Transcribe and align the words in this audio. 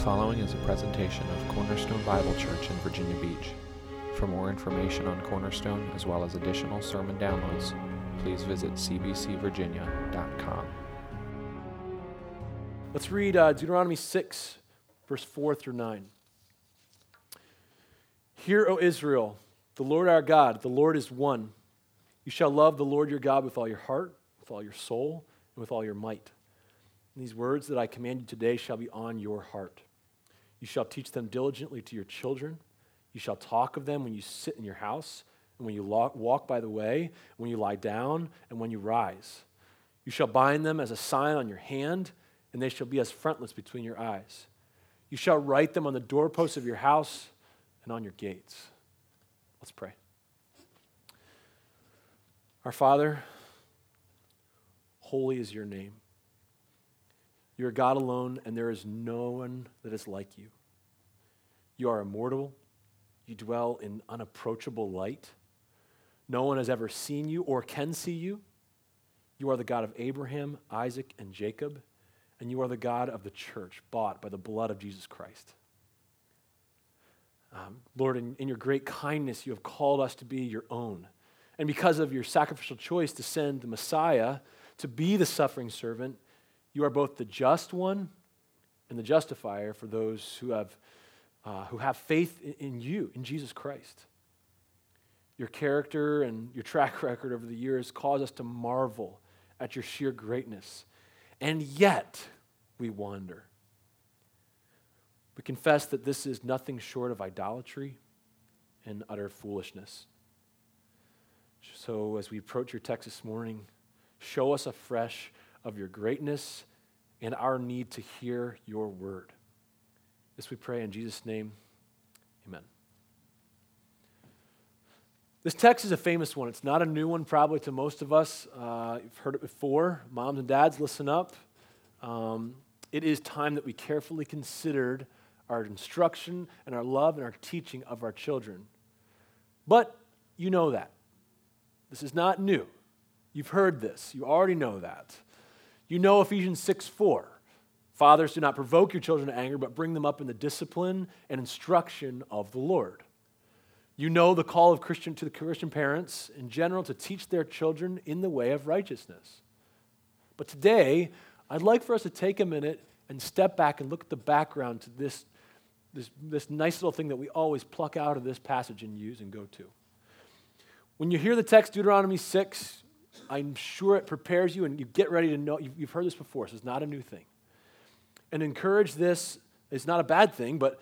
following 0.00 0.38
is 0.38 0.54
a 0.54 0.56
presentation 0.58 1.22
of 1.28 1.48
Cornerstone 1.54 2.02
Bible 2.06 2.34
Church 2.36 2.70
in 2.70 2.76
Virginia 2.76 3.14
Beach. 3.20 3.50
For 4.14 4.26
more 4.26 4.48
information 4.48 5.06
on 5.06 5.20
Cornerstone, 5.20 5.90
as 5.94 6.06
well 6.06 6.24
as 6.24 6.34
additional 6.36 6.80
sermon 6.80 7.18
downloads, 7.18 7.74
please 8.22 8.42
visit 8.42 8.72
cbcvirginia.com. 8.72 10.66
Let's 12.94 13.10
read 13.10 13.36
uh, 13.36 13.52
Deuteronomy 13.52 13.94
6, 13.94 14.56
verse 15.06 15.22
4 15.22 15.54
through 15.54 15.74
9. 15.74 16.06
Hear, 18.36 18.66
O 18.70 18.78
Israel, 18.78 19.36
the 19.74 19.82
Lord 19.82 20.08
our 20.08 20.22
God, 20.22 20.62
the 20.62 20.68
Lord 20.68 20.96
is 20.96 21.10
one. 21.10 21.50
You 22.24 22.32
shall 22.32 22.50
love 22.50 22.78
the 22.78 22.86
Lord 22.86 23.10
your 23.10 23.18
God 23.18 23.44
with 23.44 23.58
all 23.58 23.68
your 23.68 23.76
heart, 23.76 24.16
with 24.40 24.50
all 24.50 24.62
your 24.62 24.72
soul, 24.72 25.26
and 25.54 25.60
with 25.60 25.70
all 25.70 25.84
your 25.84 25.92
might. 25.92 26.30
And 27.14 27.22
these 27.22 27.34
words 27.34 27.66
that 27.66 27.76
I 27.76 27.86
command 27.86 28.20
you 28.20 28.26
today 28.26 28.56
shall 28.56 28.78
be 28.78 28.88
on 28.88 29.18
your 29.18 29.42
heart. 29.42 29.82
You 30.60 30.66
shall 30.66 30.84
teach 30.84 31.12
them 31.12 31.26
diligently 31.26 31.82
to 31.82 31.96
your 31.96 32.04
children. 32.04 32.58
You 33.12 33.20
shall 33.20 33.36
talk 33.36 33.76
of 33.76 33.86
them 33.86 34.04
when 34.04 34.14
you 34.14 34.22
sit 34.22 34.56
in 34.56 34.64
your 34.64 34.74
house, 34.74 35.24
and 35.58 35.66
when 35.66 35.74
you 35.74 35.82
walk 35.82 36.46
by 36.46 36.60
the 36.60 36.68
way, 36.68 37.10
when 37.36 37.50
you 37.50 37.56
lie 37.56 37.76
down, 37.76 38.28
and 38.50 38.60
when 38.60 38.70
you 38.70 38.78
rise. 38.78 39.42
You 40.04 40.12
shall 40.12 40.26
bind 40.26 40.64
them 40.64 40.80
as 40.80 40.90
a 40.90 40.96
sign 40.96 41.36
on 41.36 41.48
your 41.48 41.58
hand, 41.58 42.12
and 42.52 42.60
they 42.60 42.68
shall 42.68 42.86
be 42.86 43.00
as 43.00 43.10
frontlets 43.10 43.52
between 43.52 43.84
your 43.84 43.98
eyes. 43.98 44.46
You 45.08 45.16
shall 45.16 45.38
write 45.38 45.74
them 45.74 45.86
on 45.86 45.92
the 45.92 46.00
doorposts 46.00 46.56
of 46.56 46.64
your 46.66 46.76
house 46.76 47.28
and 47.84 47.92
on 47.92 48.02
your 48.02 48.12
gates. 48.16 48.68
Let's 49.60 49.72
pray. 49.72 49.92
Our 52.64 52.72
Father, 52.72 53.24
holy 55.00 55.38
is 55.40 55.52
your 55.52 55.64
name. 55.64 55.92
You 57.60 57.66
are 57.66 57.72
God 57.72 57.98
alone, 57.98 58.40
and 58.46 58.56
there 58.56 58.70
is 58.70 58.86
no 58.86 59.32
one 59.32 59.66
that 59.82 59.92
is 59.92 60.08
like 60.08 60.38
you. 60.38 60.46
You 61.76 61.90
are 61.90 62.00
immortal. 62.00 62.54
You 63.26 63.34
dwell 63.34 63.78
in 63.82 64.00
unapproachable 64.08 64.90
light. 64.90 65.28
No 66.26 66.44
one 66.44 66.56
has 66.56 66.70
ever 66.70 66.88
seen 66.88 67.28
you 67.28 67.42
or 67.42 67.60
can 67.60 67.92
see 67.92 68.12
you. 68.12 68.40
You 69.36 69.50
are 69.50 69.58
the 69.58 69.64
God 69.64 69.84
of 69.84 69.92
Abraham, 69.98 70.56
Isaac, 70.70 71.12
and 71.18 71.34
Jacob, 71.34 71.82
and 72.40 72.50
you 72.50 72.62
are 72.62 72.66
the 72.66 72.78
God 72.78 73.10
of 73.10 73.24
the 73.24 73.30
church, 73.30 73.82
bought 73.90 74.22
by 74.22 74.30
the 74.30 74.38
blood 74.38 74.70
of 74.70 74.78
Jesus 74.78 75.06
Christ. 75.06 75.52
Um, 77.52 77.82
Lord, 77.94 78.16
in, 78.16 78.36
in 78.38 78.48
your 78.48 78.56
great 78.56 78.86
kindness, 78.86 79.46
you 79.46 79.52
have 79.52 79.62
called 79.62 80.00
us 80.00 80.14
to 80.14 80.24
be 80.24 80.44
your 80.44 80.64
own. 80.70 81.06
And 81.58 81.66
because 81.66 81.98
of 81.98 82.10
your 82.10 82.24
sacrificial 82.24 82.76
choice 82.76 83.12
to 83.12 83.22
send 83.22 83.60
the 83.60 83.66
Messiah 83.66 84.38
to 84.78 84.88
be 84.88 85.18
the 85.18 85.26
suffering 85.26 85.68
servant, 85.68 86.16
you 86.72 86.84
are 86.84 86.90
both 86.90 87.16
the 87.16 87.24
just 87.24 87.72
one 87.72 88.10
and 88.88 88.98
the 88.98 89.02
justifier 89.02 89.72
for 89.72 89.86
those 89.86 90.36
who 90.40 90.50
have, 90.50 90.76
uh, 91.44 91.64
who 91.66 91.78
have 91.78 91.96
faith 91.96 92.40
in, 92.58 92.80
you, 92.80 93.10
in 93.14 93.24
Jesus 93.24 93.52
Christ. 93.52 94.06
Your 95.36 95.48
character 95.48 96.22
and 96.22 96.50
your 96.54 96.62
track 96.62 97.02
record 97.02 97.32
over 97.32 97.46
the 97.46 97.54
years 97.54 97.90
cause 97.90 98.20
us 98.22 98.30
to 98.32 98.44
marvel 98.44 99.20
at 99.58 99.76
your 99.76 99.82
sheer 99.82 100.12
greatness. 100.12 100.84
And 101.40 101.62
yet, 101.62 102.22
we 102.78 102.90
wander. 102.90 103.44
We 105.36 105.42
confess 105.42 105.86
that 105.86 106.04
this 106.04 106.26
is 106.26 106.44
nothing 106.44 106.78
short 106.78 107.12
of 107.12 107.20
idolatry 107.20 107.98
and 108.84 109.04
utter 109.08 109.28
foolishness. 109.28 110.06
So, 111.74 112.16
as 112.16 112.30
we 112.30 112.38
approach 112.38 112.72
your 112.72 112.80
text 112.80 113.06
this 113.06 113.24
morning, 113.24 113.66
show 114.18 114.52
us 114.52 114.66
afresh 114.66 115.32
of 115.64 115.78
your 115.78 115.88
greatness 115.88 116.64
and 117.20 117.34
our 117.34 117.58
need 117.58 117.90
to 117.92 118.00
hear 118.20 118.56
your 118.66 118.88
word. 118.88 119.32
This 120.36 120.50
we 120.50 120.56
pray 120.56 120.82
in 120.82 120.90
Jesus' 120.90 121.24
name. 121.26 121.52
Amen. 122.46 122.62
This 125.42 125.54
text 125.54 125.84
is 125.84 125.92
a 125.92 125.96
famous 125.96 126.36
one. 126.36 126.48
It's 126.48 126.64
not 126.64 126.82
a 126.82 126.86
new 126.86 127.08
one, 127.08 127.24
probably 127.24 127.60
to 127.60 127.72
most 127.72 128.02
of 128.02 128.12
us. 128.12 128.46
Uh, 128.58 128.98
you've 129.02 129.18
heard 129.18 129.34
it 129.34 129.40
before. 129.40 130.02
Moms 130.10 130.38
and 130.38 130.46
dads, 130.46 130.80
listen 130.80 131.08
up. 131.08 131.34
Um, 132.02 132.56
it 132.92 133.04
is 133.04 133.20
time 133.20 133.54
that 133.54 133.64
we 133.64 133.72
carefully 133.72 134.24
considered 134.24 135.06
our 135.48 135.64
instruction 135.64 136.48
and 136.66 136.74
our 136.74 136.84
love 136.84 137.16
and 137.16 137.24
our 137.24 137.34
teaching 137.40 137.82
of 137.84 138.02
our 138.02 138.12
children. 138.12 138.66
But 139.66 139.96
you 140.36 140.50
know 140.50 140.70
that. 140.70 140.90
This 141.90 142.02
is 142.02 142.14
not 142.14 142.40
new. 142.40 142.66
You've 143.32 143.48
heard 143.48 143.80
this. 143.80 144.14
You 144.14 144.24
already 144.24 144.54
know 144.54 144.80
that. 144.80 145.14
You 145.90 145.98
know 145.98 146.20
Ephesians 146.20 146.60
6 146.60 146.86
4. 146.86 147.26
Fathers, 147.94 148.32
do 148.32 148.40
not 148.40 148.54
provoke 148.54 148.94
your 148.94 149.00
children 149.00 149.26
to 149.26 149.36
anger, 149.36 149.58
but 149.58 149.74
bring 149.74 149.92
them 149.92 150.06
up 150.06 150.22
in 150.22 150.26
the 150.26 150.32
discipline 150.32 151.08
and 151.28 151.38
instruction 151.38 152.22
of 152.30 152.52
the 152.52 152.58
Lord. 152.58 153.02
You 153.96 154.08
know 154.08 154.32
the 154.32 154.44
call 154.44 154.72
of 154.72 154.80
Christian 154.80 155.14
to 155.16 155.26
the 155.26 155.30
Christian 155.30 155.68
parents 155.68 156.30
in 156.38 156.48
general 156.48 156.84
to 156.84 156.94
teach 156.94 157.28
their 157.28 157.44
children 157.44 158.00
in 158.06 158.22
the 158.22 158.30
way 158.30 158.52
of 158.52 158.68
righteousness. 158.68 159.42
But 160.38 160.46
today, 160.48 161.10
I'd 161.50 161.60
like 161.60 161.82
for 161.82 161.94
us 161.94 162.04
to 162.04 162.10
take 162.10 162.40
a 162.40 162.46
minute 162.46 162.82
and 163.10 163.20
step 163.20 163.56
back 163.56 163.80
and 163.80 163.90
look 163.90 164.04
at 164.04 164.08
the 164.08 164.16
background 164.16 164.82
to 164.82 164.90
this, 164.90 165.26
this, 165.92 166.08
this 166.22 166.48
nice 166.48 166.76
little 166.76 166.92
thing 166.92 167.08
that 167.08 167.16
we 167.16 167.28
always 167.30 167.64
pluck 167.64 167.96
out 167.96 168.16
of 168.16 168.22
this 168.22 168.38
passage 168.38 168.84
and 168.84 168.96
use 168.96 169.20
and 169.20 169.32
go 169.32 169.46
to. 169.52 169.66
When 170.98 171.10
you 171.10 171.18
hear 171.18 171.34
the 171.34 171.42
text 171.42 171.72
Deuteronomy 171.72 172.16
6, 172.16 172.84
I'm 173.28 173.54
sure 173.54 173.96
it 173.96 174.06
prepares 174.06 174.54
you 174.54 174.64
and 174.64 174.78
you 174.78 174.86
get 174.86 175.10
ready 175.10 175.28
to 175.28 175.38
know. 175.38 175.58
You've 175.58 175.90
heard 175.90 176.06
this 176.06 176.14
before, 176.14 176.48
so 176.48 176.54
it's 176.54 176.64
not 176.64 176.82
a 176.82 176.86
new 176.86 177.00
thing. 177.00 177.24
And 178.32 178.42
encourage 178.42 178.94
this 178.94 179.38
is 179.70 179.86
not 179.86 180.00
a 180.00 180.04
bad 180.04 180.34
thing, 180.34 180.58
but 180.58 180.80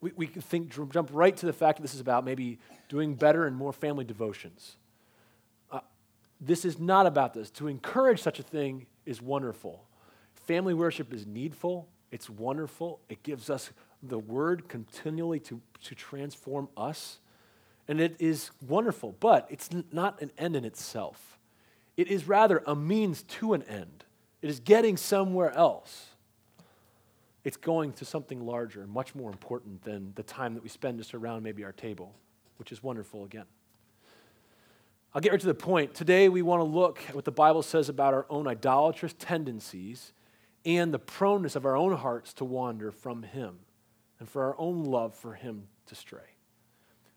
we, 0.00 0.12
we 0.16 0.26
can 0.26 0.42
think, 0.42 0.70
jump 0.90 1.10
right 1.12 1.36
to 1.36 1.46
the 1.46 1.52
fact 1.52 1.78
that 1.78 1.82
this 1.82 1.94
is 1.94 2.00
about 2.00 2.24
maybe 2.24 2.58
doing 2.88 3.14
better 3.14 3.46
and 3.46 3.56
more 3.56 3.72
family 3.72 4.04
devotions. 4.04 4.76
Uh, 5.70 5.80
this 6.40 6.64
is 6.64 6.78
not 6.78 7.06
about 7.06 7.34
this. 7.34 7.50
To 7.52 7.68
encourage 7.68 8.20
such 8.20 8.38
a 8.38 8.42
thing 8.42 8.86
is 9.06 9.22
wonderful. 9.22 9.84
Family 10.34 10.74
worship 10.74 11.12
is 11.12 11.26
needful, 11.26 11.88
it's 12.10 12.28
wonderful. 12.28 13.00
It 13.08 13.22
gives 13.22 13.48
us 13.48 13.70
the 14.02 14.18
word 14.18 14.68
continually 14.68 15.40
to, 15.40 15.60
to 15.84 15.94
transform 15.94 16.68
us. 16.76 17.20
And 17.88 18.00
it 18.00 18.16
is 18.18 18.50
wonderful, 18.66 19.16
but 19.18 19.46
it's 19.50 19.70
not 19.92 20.20
an 20.20 20.30
end 20.36 20.56
in 20.56 20.64
itself. 20.64 21.38
It 21.96 22.08
is 22.08 22.26
rather 22.26 22.62
a 22.66 22.74
means 22.74 23.22
to 23.24 23.52
an 23.52 23.62
end. 23.64 24.04
It 24.40 24.48
is 24.48 24.60
getting 24.60 24.96
somewhere 24.96 25.54
else. 25.56 26.06
It's 27.44 27.56
going 27.56 27.92
to 27.94 28.04
something 28.04 28.46
larger, 28.46 28.82
and 28.82 28.90
much 28.90 29.14
more 29.14 29.30
important 29.30 29.82
than 29.82 30.12
the 30.14 30.22
time 30.22 30.54
that 30.54 30.62
we 30.62 30.68
spend 30.68 30.98
just 30.98 31.12
around 31.12 31.42
maybe 31.42 31.64
our 31.64 31.72
table, 31.72 32.14
which 32.56 32.72
is 32.72 32.82
wonderful 32.82 33.24
again. 33.24 33.46
I'll 35.14 35.20
get 35.20 35.32
right 35.32 35.40
to 35.40 35.46
the 35.46 35.54
point. 35.54 35.92
Today, 35.92 36.28
we 36.28 36.40
want 36.40 36.60
to 36.60 36.64
look 36.64 37.00
at 37.08 37.14
what 37.14 37.24
the 37.24 37.32
Bible 37.32 37.62
says 37.62 37.88
about 37.88 38.14
our 38.14 38.26
own 38.30 38.46
idolatrous 38.46 39.14
tendencies 39.18 40.12
and 40.64 40.94
the 40.94 40.98
proneness 40.98 41.56
of 41.56 41.66
our 41.66 41.76
own 41.76 41.96
hearts 41.96 42.32
to 42.34 42.44
wander 42.44 42.90
from 42.90 43.22
Him 43.22 43.58
and 44.18 44.28
for 44.28 44.44
our 44.44 44.54
own 44.58 44.84
love 44.84 45.14
for 45.14 45.34
Him 45.34 45.64
to 45.86 45.94
stray. 45.94 46.31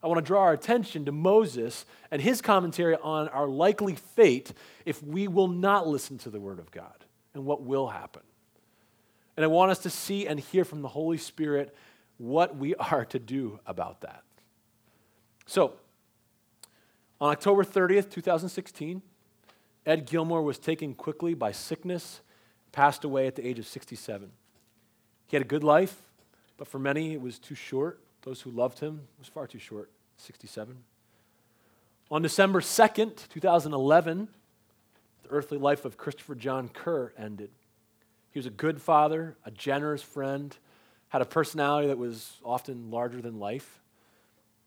I 0.05 0.07
want 0.07 0.19
to 0.19 0.27
draw 0.27 0.43
our 0.43 0.53
attention 0.53 1.05
to 1.05 1.11
Moses 1.11 1.83
and 2.11 2.21
his 2.21 2.39
commentary 2.39 2.95
on 2.95 3.27
our 3.29 3.47
likely 3.47 3.95
fate 3.95 4.53
if 4.85 5.01
we 5.01 5.27
will 5.27 5.47
not 5.47 5.87
listen 5.87 6.19
to 6.19 6.29
the 6.29 6.39
Word 6.39 6.59
of 6.59 6.69
God 6.69 6.93
and 7.33 7.43
what 7.43 7.63
will 7.63 7.87
happen. 7.87 8.21
And 9.35 9.43
I 9.43 9.47
want 9.47 9.71
us 9.71 9.79
to 9.79 9.89
see 9.89 10.27
and 10.27 10.39
hear 10.39 10.63
from 10.63 10.83
the 10.83 10.87
Holy 10.89 11.17
Spirit 11.17 11.75
what 12.19 12.55
we 12.55 12.75
are 12.91 13.03
to 13.05 13.17
do 13.17 13.59
about 13.65 14.01
that. 14.01 14.21
So, 15.47 15.73
on 17.19 17.31
October 17.31 17.63
30th, 17.63 18.11
2016, 18.11 19.01
Ed 19.87 20.05
Gilmore 20.05 20.43
was 20.43 20.59
taken 20.59 20.93
quickly 20.93 21.33
by 21.33 21.51
sickness, 21.51 22.21
passed 22.71 23.05
away 23.05 23.25
at 23.25 23.33
the 23.33 23.47
age 23.47 23.57
of 23.57 23.65
67. 23.65 24.29
He 25.25 25.35
had 25.35 25.43
a 25.43 25.49
good 25.49 25.63
life, 25.63 25.99
but 26.57 26.67
for 26.67 26.77
many 26.77 27.13
it 27.13 27.21
was 27.21 27.39
too 27.39 27.55
short. 27.55 28.01
Those 28.21 28.41
who 28.41 28.51
loved 28.51 28.79
him, 28.79 29.01
was 29.17 29.27
far 29.27 29.47
too 29.47 29.59
short. 29.59 29.89
67. 30.17 30.77
On 32.11 32.21
December 32.21 32.61
2nd, 32.61 33.27
2011, 33.29 34.27
the 35.23 35.29
earthly 35.29 35.57
life 35.57 35.85
of 35.85 35.97
Christopher 35.97 36.35
John 36.35 36.69
Kerr 36.69 37.13
ended. 37.17 37.49
He 38.31 38.39
was 38.39 38.45
a 38.45 38.51
good 38.51 38.81
father, 38.81 39.37
a 39.45 39.51
generous 39.51 40.01
friend, 40.01 40.55
had 41.09 41.21
a 41.21 41.25
personality 41.25 41.87
that 41.87 41.97
was 41.97 42.33
often 42.43 42.91
larger 42.91 43.21
than 43.21 43.39
life. 43.39 43.81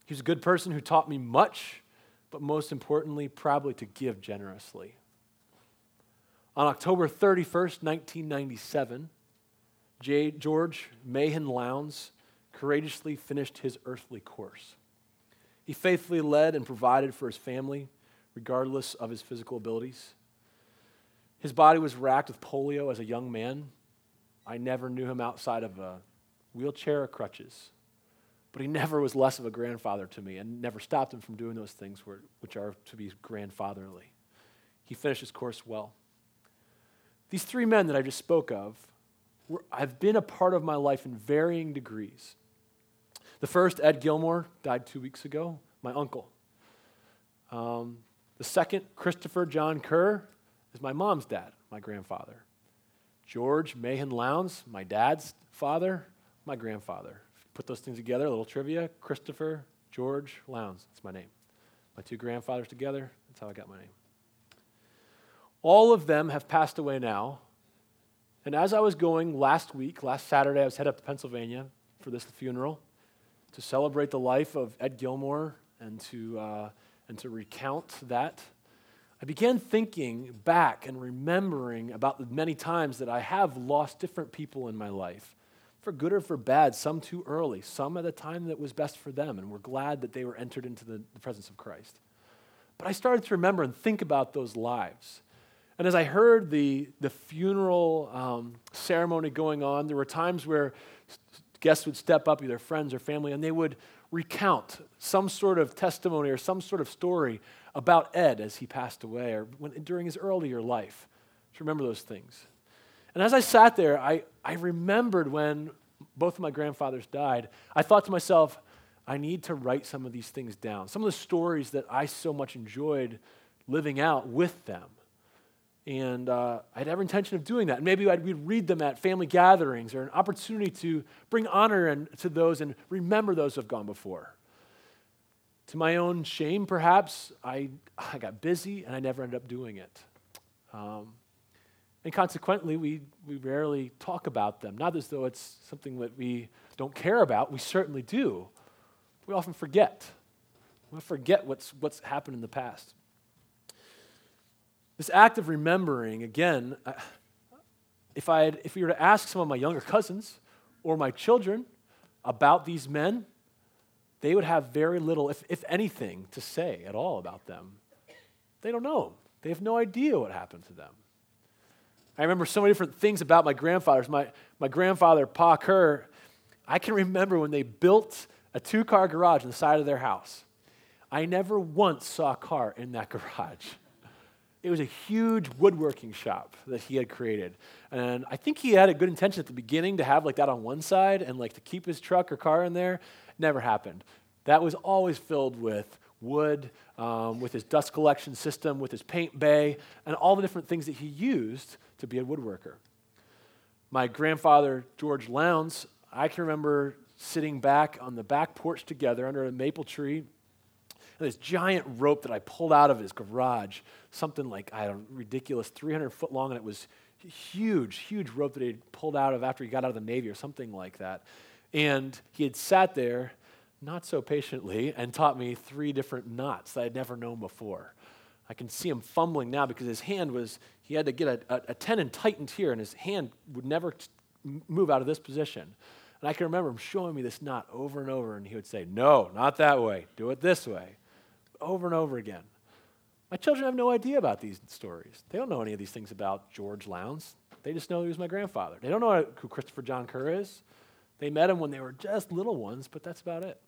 He 0.06 0.14
was 0.14 0.20
a 0.20 0.24
good 0.24 0.40
person 0.40 0.72
who 0.72 0.80
taught 0.80 1.08
me 1.08 1.18
much, 1.18 1.82
but 2.30 2.40
most 2.40 2.72
importantly, 2.72 3.28
probably 3.28 3.74
to 3.74 3.84
give 3.84 4.20
generously. 4.20 4.94
On 6.56 6.66
October 6.66 7.08
31st, 7.08 7.82
1997, 7.82 9.10
J. 10.00 10.30
George 10.30 10.88
Mahan 11.04 11.46
Lowndes 11.46 12.10
courageously 12.52 13.16
finished 13.16 13.58
his 13.58 13.78
earthly 13.84 14.20
course. 14.20 14.74
He 15.68 15.74
faithfully 15.74 16.22
led 16.22 16.54
and 16.54 16.64
provided 16.64 17.14
for 17.14 17.26
his 17.26 17.36
family, 17.36 17.88
regardless 18.34 18.94
of 18.94 19.10
his 19.10 19.20
physical 19.20 19.58
abilities. 19.58 20.14
His 21.40 21.52
body 21.52 21.78
was 21.78 21.94
racked 21.94 22.28
with 22.28 22.40
polio 22.40 22.90
as 22.90 23.00
a 23.00 23.04
young 23.04 23.30
man. 23.30 23.68
I 24.46 24.56
never 24.56 24.88
knew 24.88 25.04
him 25.04 25.20
outside 25.20 25.64
of 25.64 25.78
a 25.78 25.98
wheelchair 26.54 27.02
or 27.02 27.06
crutches. 27.06 27.68
But 28.50 28.62
he 28.62 28.66
never 28.66 28.98
was 29.02 29.14
less 29.14 29.38
of 29.38 29.44
a 29.44 29.50
grandfather 29.50 30.06
to 30.06 30.22
me 30.22 30.38
and 30.38 30.62
never 30.62 30.80
stopped 30.80 31.12
him 31.12 31.20
from 31.20 31.36
doing 31.36 31.54
those 31.54 31.72
things 31.72 32.02
which 32.40 32.56
are 32.56 32.74
to 32.86 32.96
be 32.96 33.12
grandfatherly. 33.20 34.10
He 34.86 34.94
finished 34.94 35.20
his 35.20 35.30
course 35.30 35.66
well. 35.66 35.92
These 37.28 37.44
three 37.44 37.66
men 37.66 37.88
that 37.88 37.96
I 37.96 38.00
just 38.00 38.16
spoke 38.16 38.50
of 38.50 38.74
were, 39.48 39.66
have 39.70 40.00
been 40.00 40.16
a 40.16 40.22
part 40.22 40.54
of 40.54 40.64
my 40.64 40.76
life 40.76 41.04
in 41.04 41.14
varying 41.14 41.74
degrees. 41.74 42.36
The 43.40 43.46
first, 43.46 43.80
Ed 43.82 44.00
Gilmore, 44.00 44.48
died 44.62 44.86
two 44.86 45.00
weeks 45.00 45.24
ago, 45.24 45.60
my 45.82 45.92
uncle. 45.92 46.28
Um, 47.52 47.98
the 48.36 48.44
second, 48.44 48.84
Christopher 48.96 49.46
John 49.46 49.80
Kerr, 49.80 50.24
is 50.74 50.82
my 50.82 50.92
mom's 50.92 51.24
dad, 51.24 51.52
my 51.70 51.80
grandfather. 51.80 52.42
George 53.26 53.76
Mahan 53.76 54.10
Lowndes, 54.10 54.64
my 54.66 54.84
dad's 54.84 55.34
father, 55.52 56.06
my 56.46 56.56
grandfather. 56.56 57.20
Put 57.54 57.66
those 57.66 57.80
things 57.80 57.96
together, 57.96 58.24
a 58.24 58.30
little 58.30 58.44
trivia. 58.44 58.88
Christopher 59.00 59.64
George 59.90 60.40
Lowndes, 60.48 60.84
that's 60.90 61.04
my 61.04 61.10
name. 61.10 61.28
My 61.96 62.02
two 62.02 62.16
grandfathers 62.16 62.68
together, 62.68 63.10
that's 63.28 63.40
how 63.40 63.48
I 63.48 63.52
got 63.52 63.68
my 63.68 63.76
name. 63.76 63.88
All 65.62 65.92
of 65.92 66.06
them 66.06 66.28
have 66.28 66.48
passed 66.48 66.78
away 66.78 66.98
now. 66.98 67.40
And 68.44 68.54
as 68.54 68.72
I 68.72 68.80
was 68.80 68.94
going 68.94 69.38
last 69.38 69.74
week, 69.74 70.02
last 70.02 70.28
Saturday, 70.28 70.62
I 70.62 70.64
was 70.64 70.76
headed 70.76 70.90
up 70.90 70.96
to 70.96 71.02
Pennsylvania 71.02 71.66
for 72.00 72.10
this 72.10 72.24
funeral 72.24 72.80
to 73.52 73.62
celebrate 73.62 74.10
the 74.10 74.18
life 74.18 74.56
of 74.56 74.76
Ed 74.80 74.98
Gilmore 74.98 75.56
and 75.80 76.00
to, 76.02 76.38
uh, 76.38 76.70
and 77.08 77.18
to 77.18 77.30
recount 77.30 77.94
that. 78.08 78.40
I 79.20 79.26
began 79.26 79.58
thinking 79.58 80.32
back 80.44 80.86
and 80.86 81.00
remembering 81.00 81.90
about 81.90 82.18
the 82.18 82.26
many 82.26 82.54
times 82.54 82.98
that 82.98 83.08
I 83.08 83.20
have 83.20 83.56
lost 83.56 83.98
different 83.98 84.30
people 84.30 84.68
in 84.68 84.76
my 84.76 84.88
life, 84.88 85.34
for 85.80 85.92
good 85.92 86.12
or 86.12 86.20
for 86.20 86.36
bad, 86.36 86.74
some 86.74 87.00
too 87.00 87.24
early, 87.26 87.60
some 87.60 87.96
at 87.96 88.04
a 88.04 88.12
time 88.12 88.46
that 88.46 88.60
was 88.60 88.72
best 88.72 88.98
for 88.98 89.10
them, 89.10 89.38
and 89.38 89.50
we're 89.50 89.58
glad 89.58 90.02
that 90.02 90.12
they 90.12 90.24
were 90.24 90.36
entered 90.36 90.66
into 90.66 90.84
the, 90.84 91.00
the 91.14 91.20
presence 91.20 91.48
of 91.48 91.56
Christ. 91.56 91.98
But 92.76 92.86
I 92.86 92.92
started 92.92 93.24
to 93.24 93.34
remember 93.34 93.64
and 93.64 93.74
think 93.74 94.02
about 94.02 94.34
those 94.34 94.54
lives. 94.54 95.22
And 95.78 95.86
as 95.88 95.94
I 95.94 96.04
heard 96.04 96.50
the, 96.50 96.88
the 97.00 97.10
funeral 97.10 98.10
um, 98.12 98.54
ceremony 98.72 99.30
going 99.30 99.62
on, 99.62 99.86
there 99.86 99.96
were 99.96 100.04
times 100.04 100.46
where 100.46 100.74
guests 101.60 101.86
would 101.86 101.96
step 101.96 102.28
up, 102.28 102.42
either 102.42 102.58
friends 102.58 102.94
or 102.94 102.98
family, 102.98 103.32
and 103.32 103.42
they 103.42 103.50
would 103.50 103.76
recount 104.10 104.78
some 104.98 105.28
sort 105.28 105.58
of 105.58 105.74
testimony 105.74 106.30
or 106.30 106.36
some 106.36 106.60
sort 106.60 106.80
of 106.80 106.88
story 106.88 107.40
about 107.74 108.14
Ed 108.16 108.40
as 108.40 108.56
he 108.56 108.66
passed 108.66 109.04
away 109.04 109.32
or 109.32 109.46
when, 109.58 109.72
during 109.84 110.06
his 110.06 110.16
earlier 110.16 110.60
life. 110.60 111.08
To 111.54 111.64
remember 111.64 111.84
those 111.84 112.02
things. 112.02 112.46
And 113.14 113.22
as 113.22 113.34
I 113.34 113.40
sat 113.40 113.74
there, 113.74 113.98
I, 113.98 114.22
I 114.44 114.54
remembered 114.54 115.30
when 115.30 115.70
both 116.16 116.34
of 116.34 116.40
my 116.40 116.50
grandfathers 116.50 117.06
died, 117.06 117.48
I 117.74 117.82
thought 117.82 118.04
to 118.04 118.10
myself, 118.10 118.60
I 119.06 119.16
need 119.16 119.44
to 119.44 119.54
write 119.54 119.86
some 119.86 120.06
of 120.06 120.12
these 120.12 120.28
things 120.28 120.54
down. 120.54 120.88
Some 120.88 121.02
of 121.02 121.06
the 121.06 121.18
stories 121.18 121.70
that 121.70 121.86
I 121.90 122.06
so 122.06 122.32
much 122.32 122.54
enjoyed 122.54 123.18
living 123.66 123.98
out 123.98 124.28
with 124.28 124.64
them. 124.66 124.84
And 125.88 126.28
uh, 126.28 126.58
I 126.76 126.80
had 126.80 126.88
every 126.88 127.04
intention 127.04 127.36
of 127.36 127.44
doing 127.44 127.68
that. 127.68 127.76
And 127.76 127.84
maybe 127.86 128.10
I'd, 128.10 128.22
we'd 128.22 128.46
read 128.46 128.66
them 128.66 128.82
at 128.82 128.98
family 128.98 129.24
gatherings 129.24 129.94
or 129.94 130.02
an 130.02 130.10
opportunity 130.10 130.70
to 130.82 131.02
bring 131.30 131.46
honor 131.46 131.86
and, 131.86 132.14
to 132.18 132.28
those 132.28 132.60
and 132.60 132.74
remember 132.90 133.34
those 133.34 133.54
who 133.54 133.62
have 133.62 133.68
gone 133.68 133.86
before. 133.86 134.36
To 135.68 135.78
my 135.78 135.96
own 135.96 136.24
shame, 136.24 136.66
perhaps, 136.66 137.32
I, 137.42 137.70
I 137.96 138.18
got 138.18 138.42
busy 138.42 138.84
and 138.84 138.94
I 138.94 139.00
never 139.00 139.22
ended 139.22 139.36
up 139.40 139.48
doing 139.48 139.78
it. 139.78 140.04
Um, 140.74 141.14
and 142.04 142.12
consequently, 142.12 142.76
we, 142.76 143.00
we 143.26 143.36
rarely 143.36 143.92
talk 143.98 144.26
about 144.26 144.60
them. 144.60 144.76
Not 144.76 144.94
as 144.94 145.08
though 145.08 145.24
it's 145.24 145.56
something 145.70 146.00
that 146.00 146.18
we 146.18 146.50
don't 146.76 146.94
care 146.94 147.22
about, 147.22 147.50
we 147.50 147.58
certainly 147.58 148.02
do. 148.02 148.48
We 149.26 149.32
often 149.32 149.54
forget. 149.54 150.04
We 150.90 151.00
forget 151.00 151.46
what's, 151.46 151.72
what's 151.80 152.00
happened 152.00 152.34
in 152.34 152.42
the 152.42 152.48
past. 152.48 152.92
This 154.98 155.10
act 155.14 155.38
of 155.38 155.48
remembering, 155.48 156.24
again, 156.24 156.76
if, 158.14 158.28
I 158.28 158.42
had, 158.42 158.60
if 158.64 158.74
we 158.74 158.82
were 158.82 158.88
to 158.88 159.00
ask 159.00 159.28
some 159.28 159.40
of 159.40 159.48
my 159.48 159.56
younger 159.56 159.80
cousins 159.80 160.40
or 160.82 160.96
my 160.96 161.12
children 161.12 161.64
about 162.24 162.66
these 162.66 162.88
men, 162.88 163.24
they 164.20 164.34
would 164.34 164.44
have 164.44 164.70
very 164.70 164.98
little, 164.98 165.30
if, 165.30 165.44
if 165.48 165.64
anything, 165.68 166.26
to 166.32 166.40
say 166.40 166.82
at 166.84 166.96
all 166.96 167.18
about 167.18 167.46
them. 167.46 167.76
They 168.60 168.72
don't 168.72 168.82
know. 168.82 169.14
They 169.42 169.50
have 169.50 169.62
no 169.62 169.76
idea 169.76 170.18
what 170.18 170.32
happened 170.32 170.64
to 170.64 170.72
them. 170.72 170.90
I 172.18 172.22
remember 172.22 172.44
so 172.44 172.60
many 172.60 172.72
different 172.72 172.96
things 172.96 173.20
about 173.20 173.44
my 173.44 173.52
grandfathers. 173.52 174.08
My, 174.08 174.32
my 174.58 174.66
grandfather, 174.66 175.24
Pa 175.24 175.56
Kerr, 175.56 176.04
I 176.66 176.80
can 176.80 176.94
remember 176.94 177.38
when 177.38 177.52
they 177.52 177.62
built 177.62 178.26
a 178.52 178.58
two 178.58 178.84
car 178.84 179.06
garage 179.06 179.42
on 179.42 179.50
the 179.50 179.56
side 179.56 179.78
of 179.78 179.86
their 179.86 179.98
house. 179.98 180.44
I 181.12 181.26
never 181.26 181.60
once 181.60 182.04
saw 182.06 182.32
a 182.32 182.36
car 182.36 182.74
in 182.76 182.92
that 182.92 183.08
garage. 183.10 183.66
It 184.62 184.70
was 184.70 184.80
a 184.80 184.84
huge 184.84 185.48
woodworking 185.56 186.12
shop 186.12 186.56
that 186.66 186.80
he 186.80 186.96
had 186.96 187.08
created. 187.08 187.56
And 187.92 188.24
I 188.30 188.36
think 188.36 188.58
he 188.58 188.72
had 188.72 188.88
a 188.88 188.94
good 188.94 189.08
intention 189.08 189.40
at 189.40 189.46
the 189.46 189.52
beginning 189.52 189.98
to 189.98 190.04
have 190.04 190.24
like 190.24 190.36
that 190.36 190.48
on 190.48 190.62
one 190.62 190.82
side 190.82 191.22
and 191.22 191.38
like 191.38 191.52
to 191.54 191.60
keep 191.60 191.86
his 191.86 192.00
truck 192.00 192.32
or 192.32 192.36
car 192.36 192.64
in 192.64 192.72
there. 192.72 193.00
Never 193.38 193.60
happened. 193.60 194.02
That 194.44 194.62
was 194.62 194.74
always 194.74 195.16
filled 195.16 195.60
with 195.60 195.98
wood, 196.20 196.70
um, 196.96 197.38
with 197.38 197.52
his 197.52 197.62
dust 197.62 197.92
collection 197.92 198.34
system, 198.34 198.80
with 198.80 198.90
his 198.90 199.02
paint 199.02 199.38
bay, 199.38 199.76
and 200.04 200.16
all 200.16 200.34
the 200.34 200.42
different 200.42 200.66
things 200.66 200.86
that 200.86 200.96
he 200.96 201.06
used 201.06 201.76
to 201.98 202.08
be 202.08 202.18
a 202.18 202.24
woodworker. 202.24 202.74
My 203.90 204.08
grandfather, 204.08 204.84
George 204.96 205.28
Lowndes, 205.28 205.86
I 206.12 206.28
can 206.28 206.44
remember 206.44 206.96
sitting 207.16 207.60
back 207.60 207.98
on 208.00 208.16
the 208.16 208.24
back 208.24 208.54
porch 208.54 208.84
together 208.84 209.26
under 209.26 209.44
a 209.44 209.52
maple 209.52 209.84
tree 209.84 210.24
this 211.18 211.36
giant 211.36 211.84
rope 211.98 212.22
that 212.22 212.30
I 212.30 212.38
pulled 212.38 212.72
out 212.72 212.90
of 212.90 212.98
his 212.98 213.12
garage, 213.12 213.80
something 214.10 214.48
like, 214.48 214.70
I 214.72 214.86
don't 214.86 215.06
ridiculous, 215.10 215.68
300 215.68 216.10
foot 216.10 216.32
long, 216.32 216.50
and 216.50 216.56
it 216.56 216.64
was 216.64 216.86
huge, 217.18 217.98
huge 217.98 218.30
rope 218.30 218.54
that 218.54 218.60
he 218.60 218.68
had 218.68 218.92
pulled 218.92 219.16
out 219.16 219.34
of 219.34 219.42
after 219.42 219.64
he 219.64 219.70
got 219.70 219.84
out 219.84 219.88
of 219.88 219.94
the 219.94 220.00
Navy 220.00 220.28
or 220.28 220.34
something 220.34 220.72
like 220.72 220.98
that. 220.98 221.24
And 221.72 222.18
he 222.32 222.44
had 222.44 222.54
sat 222.54 222.94
there, 222.94 223.32
not 223.82 224.06
so 224.06 224.22
patiently, 224.22 224.94
and 224.96 225.12
taught 225.12 225.38
me 225.38 225.54
three 225.54 225.92
different 225.92 226.28
knots 226.28 226.72
that 226.72 226.84
I'd 226.84 226.94
never 226.94 227.16
known 227.16 227.40
before. 227.40 227.94
I 228.48 228.54
can 228.54 228.68
see 228.68 228.88
him 228.88 229.00
fumbling 229.00 229.50
now 229.50 229.66
because 229.66 229.86
his 229.86 230.00
hand 230.00 230.32
was, 230.32 230.58
he 230.82 230.94
had 230.94 231.06
to 231.06 231.12
get 231.12 231.28
a, 231.28 231.54
a, 231.54 231.62
a 231.68 231.74
tendon 231.74 232.10
tightened 232.10 232.50
here, 232.50 232.70
and 232.70 232.78
his 232.78 232.94
hand 232.94 233.30
would 233.52 233.66
never 233.66 233.90
t- 233.90 234.06
move 234.68 234.88
out 234.88 235.00
of 235.00 235.06
this 235.06 235.18
position. 235.18 235.74
And 236.20 236.28
I 236.28 236.32
can 236.32 236.46
remember 236.46 236.70
him 236.70 236.78
showing 236.78 237.14
me 237.14 237.22
this 237.22 237.42
knot 237.42 237.66
over 237.72 238.00
and 238.00 238.08
over, 238.08 238.36
and 238.36 238.46
he 238.46 238.54
would 238.54 238.66
say, 238.66 238.86
No, 238.88 239.30
not 239.34 239.56
that 239.56 239.82
way. 239.82 240.06
Do 240.16 240.30
it 240.30 240.40
this 240.40 240.66
way 240.66 240.96
over 241.60 241.86
and 241.86 241.94
over 241.94 242.16
again. 242.16 242.42
My 243.30 243.36
children 243.36 243.64
have 243.64 243.74
no 243.74 243.90
idea 243.90 244.18
about 244.18 244.40
these 244.40 244.60
stories. 244.66 245.22
They 245.28 245.38
don't 245.38 245.50
know 245.50 245.60
any 245.60 245.72
of 245.72 245.78
these 245.78 245.90
things 245.90 246.10
about 246.10 246.50
George 246.50 246.86
Lowndes. 246.86 247.34
They 247.62 247.72
just 247.72 247.90
know 247.90 248.02
he 248.02 248.08
was 248.08 248.18
my 248.18 248.26
grandfather. 248.26 248.76
They 248.80 248.88
don't 248.88 249.00
know 249.00 249.26
who 249.36 249.48
Christopher 249.48 249.82
John 249.82 250.06
Kerr 250.06 250.30
is. 250.30 250.62
They 251.18 251.30
met 251.30 251.50
him 251.50 251.58
when 251.58 251.70
they 251.70 251.80
were 251.80 251.92
just 251.92 252.32
little 252.32 252.56
ones, 252.56 252.88
but 252.88 253.02
that's 253.02 253.20
about 253.20 253.42
it. 253.42 253.60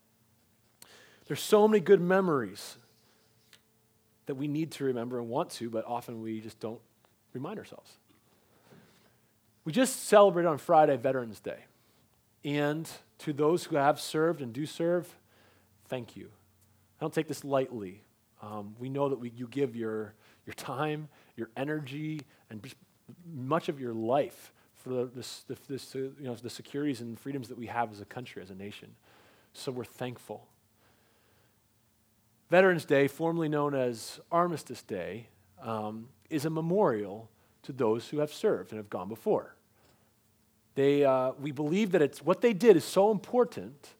There's 1.27 1.41
so 1.41 1.67
many 1.67 1.81
good 1.81 2.01
memories 2.01 2.77
that 4.25 4.35
we 4.35 4.47
need 4.47 4.71
to 4.71 4.85
remember 4.85 5.19
and 5.19 5.29
want 5.29 5.49
to, 5.51 5.69
but 5.69 5.85
often 5.85 6.21
we 6.21 6.39
just 6.41 6.59
don't 6.59 6.79
remind 7.33 7.59
ourselves. 7.59 7.91
We 9.63 9.71
just 9.71 10.05
celebrated 10.05 10.47
on 10.47 10.57
Friday 10.57 10.97
Veterans 10.97 11.39
Day. 11.39 11.65
And 12.43 12.89
to 13.19 13.33
those 13.33 13.65
who 13.65 13.75
have 13.75 13.99
served 13.99 14.41
and 14.41 14.51
do 14.51 14.65
serve, 14.65 15.15
thank 15.87 16.15
you. 16.15 16.31
I 17.01 17.03
don't 17.03 17.13
take 17.13 17.27
this 17.27 17.43
lightly. 17.43 18.03
Um, 18.43 18.75
we 18.77 18.87
know 18.87 19.09
that 19.09 19.19
we, 19.19 19.31
you 19.35 19.47
give 19.47 19.75
your, 19.75 20.13
your 20.45 20.53
time, 20.53 21.09
your 21.35 21.49
energy, 21.57 22.21
and 22.51 22.63
much 23.33 23.69
of 23.69 23.79
your 23.79 23.91
life 23.91 24.53
for 24.75 24.89
the, 24.89 25.09
this, 25.15 25.43
this, 25.67 25.95
you 25.95 26.13
know, 26.19 26.35
the 26.35 26.49
securities 26.49 27.01
and 27.01 27.19
freedoms 27.19 27.47
that 27.47 27.57
we 27.57 27.65
have 27.65 27.91
as 27.91 28.01
a 28.01 28.05
country, 28.05 28.43
as 28.43 28.51
a 28.51 28.55
nation. 28.55 28.93
So 29.53 29.71
we're 29.71 29.83
thankful. 29.83 30.45
Veterans 32.51 32.85
Day, 32.85 33.07
formerly 33.07 33.49
known 33.49 33.73
as 33.73 34.19
Armistice 34.31 34.83
Day, 34.83 35.27
um, 35.63 36.07
is 36.29 36.45
a 36.45 36.51
memorial 36.51 37.31
to 37.63 37.73
those 37.73 38.09
who 38.09 38.19
have 38.19 38.31
served 38.31 38.71
and 38.71 38.77
have 38.77 38.91
gone 38.91 39.09
before. 39.09 39.55
They, 40.75 41.03
uh, 41.03 41.31
we 41.39 41.51
believe 41.51 41.93
that 41.93 42.03
it's, 42.03 42.23
what 42.23 42.41
they 42.41 42.53
did 42.53 42.77
is 42.77 42.83
so 42.83 43.09
important 43.09 43.95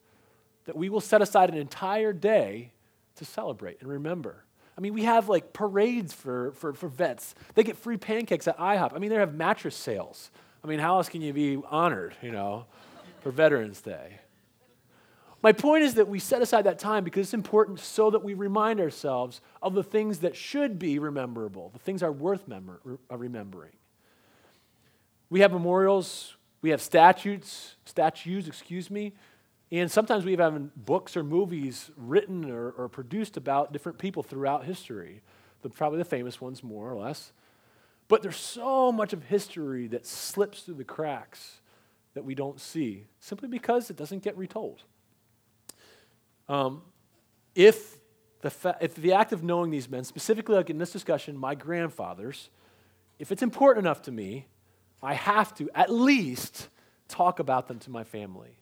that 0.66 0.76
we 0.76 0.88
will 0.88 1.00
set 1.00 1.20
aside 1.20 1.48
an 1.50 1.56
entire 1.56 2.12
day 2.12 2.70
to 3.16 3.24
celebrate 3.24 3.80
and 3.80 3.88
remember. 3.88 4.44
I 4.76 4.80
mean, 4.80 4.94
we 4.94 5.04
have 5.04 5.28
like 5.28 5.52
parades 5.52 6.12
for, 6.12 6.52
for, 6.52 6.72
for 6.72 6.88
vets. 6.88 7.34
They 7.54 7.62
get 7.62 7.76
free 7.76 7.96
pancakes 7.98 8.48
at 8.48 8.58
IHOP. 8.58 8.94
I 8.94 8.98
mean, 8.98 9.10
they 9.10 9.16
have 9.16 9.34
mattress 9.34 9.76
sales. 9.76 10.30
I 10.64 10.66
mean, 10.66 10.78
how 10.78 10.96
else 10.96 11.08
can 11.08 11.20
you 11.20 11.32
be 11.32 11.60
honored, 11.68 12.14
you 12.22 12.30
know, 12.30 12.66
for 13.20 13.30
Veterans 13.30 13.80
Day? 13.80 14.18
My 15.42 15.52
point 15.52 15.82
is 15.82 15.94
that 15.94 16.06
we 16.08 16.20
set 16.20 16.40
aside 16.40 16.62
that 16.62 16.78
time 16.78 17.02
because 17.02 17.26
it's 17.26 17.34
important 17.34 17.80
so 17.80 18.10
that 18.10 18.22
we 18.22 18.34
remind 18.34 18.80
ourselves 18.80 19.40
of 19.60 19.74
the 19.74 19.82
things 19.82 20.20
that 20.20 20.36
should 20.36 20.78
be 20.78 21.00
rememberable, 21.00 21.70
the 21.72 21.80
things 21.80 22.02
are 22.02 22.12
worth 22.12 22.44
remember, 22.46 22.80
uh, 23.10 23.16
remembering. 23.16 23.72
We 25.30 25.40
have 25.40 25.52
memorials 25.52 26.36
We 26.62 26.70
have 26.70 26.80
statutes, 26.80 27.74
statues, 27.84 28.46
excuse 28.46 28.88
me, 28.88 29.12
and 29.80 29.90
sometimes 29.90 30.26
we 30.26 30.36
have 30.36 30.84
books 30.84 31.16
or 31.16 31.24
movies 31.24 31.90
written 31.96 32.50
or, 32.50 32.72
or 32.72 32.88
produced 32.90 33.38
about 33.38 33.72
different 33.72 33.98
people 33.98 34.22
throughout 34.22 34.66
history. 34.66 35.22
The, 35.62 35.70
probably 35.70 35.98
the 35.98 36.04
famous 36.04 36.40
ones, 36.40 36.62
more 36.62 36.90
or 36.90 36.94
less. 36.94 37.32
But 38.06 38.20
there's 38.20 38.36
so 38.36 38.92
much 38.92 39.14
of 39.14 39.24
history 39.24 39.86
that 39.88 40.06
slips 40.06 40.60
through 40.60 40.74
the 40.74 40.84
cracks 40.84 41.60
that 42.12 42.22
we 42.24 42.34
don't 42.34 42.60
see 42.60 43.06
simply 43.20 43.48
because 43.48 43.88
it 43.88 43.96
doesn't 43.96 44.22
get 44.22 44.36
retold. 44.36 44.82
Um, 46.50 46.82
if, 47.54 47.96
the 48.42 48.50
fa- 48.50 48.76
if 48.82 48.94
the 48.96 49.14
act 49.14 49.32
of 49.32 49.42
knowing 49.42 49.70
these 49.70 49.88
men, 49.88 50.04
specifically 50.04 50.56
like 50.56 50.68
in 50.68 50.76
this 50.76 50.92
discussion, 50.92 51.34
my 51.34 51.54
grandfathers, 51.54 52.50
if 53.18 53.32
it's 53.32 53.42
important 53.42 53.86
enough 53.86 54.02
to 54.02 54.12
me, 54.12 54.48
I 55.02 55.14
have 55.14 55.54
to 55.54 55.70
at 55.74 55.90
least 55.90 56.68
talk 57.08 57.38
about 57.38 57.68
them 57.68 57.78
to 57.78 57.90
my 57.90 58.04
family. 58.04 58.58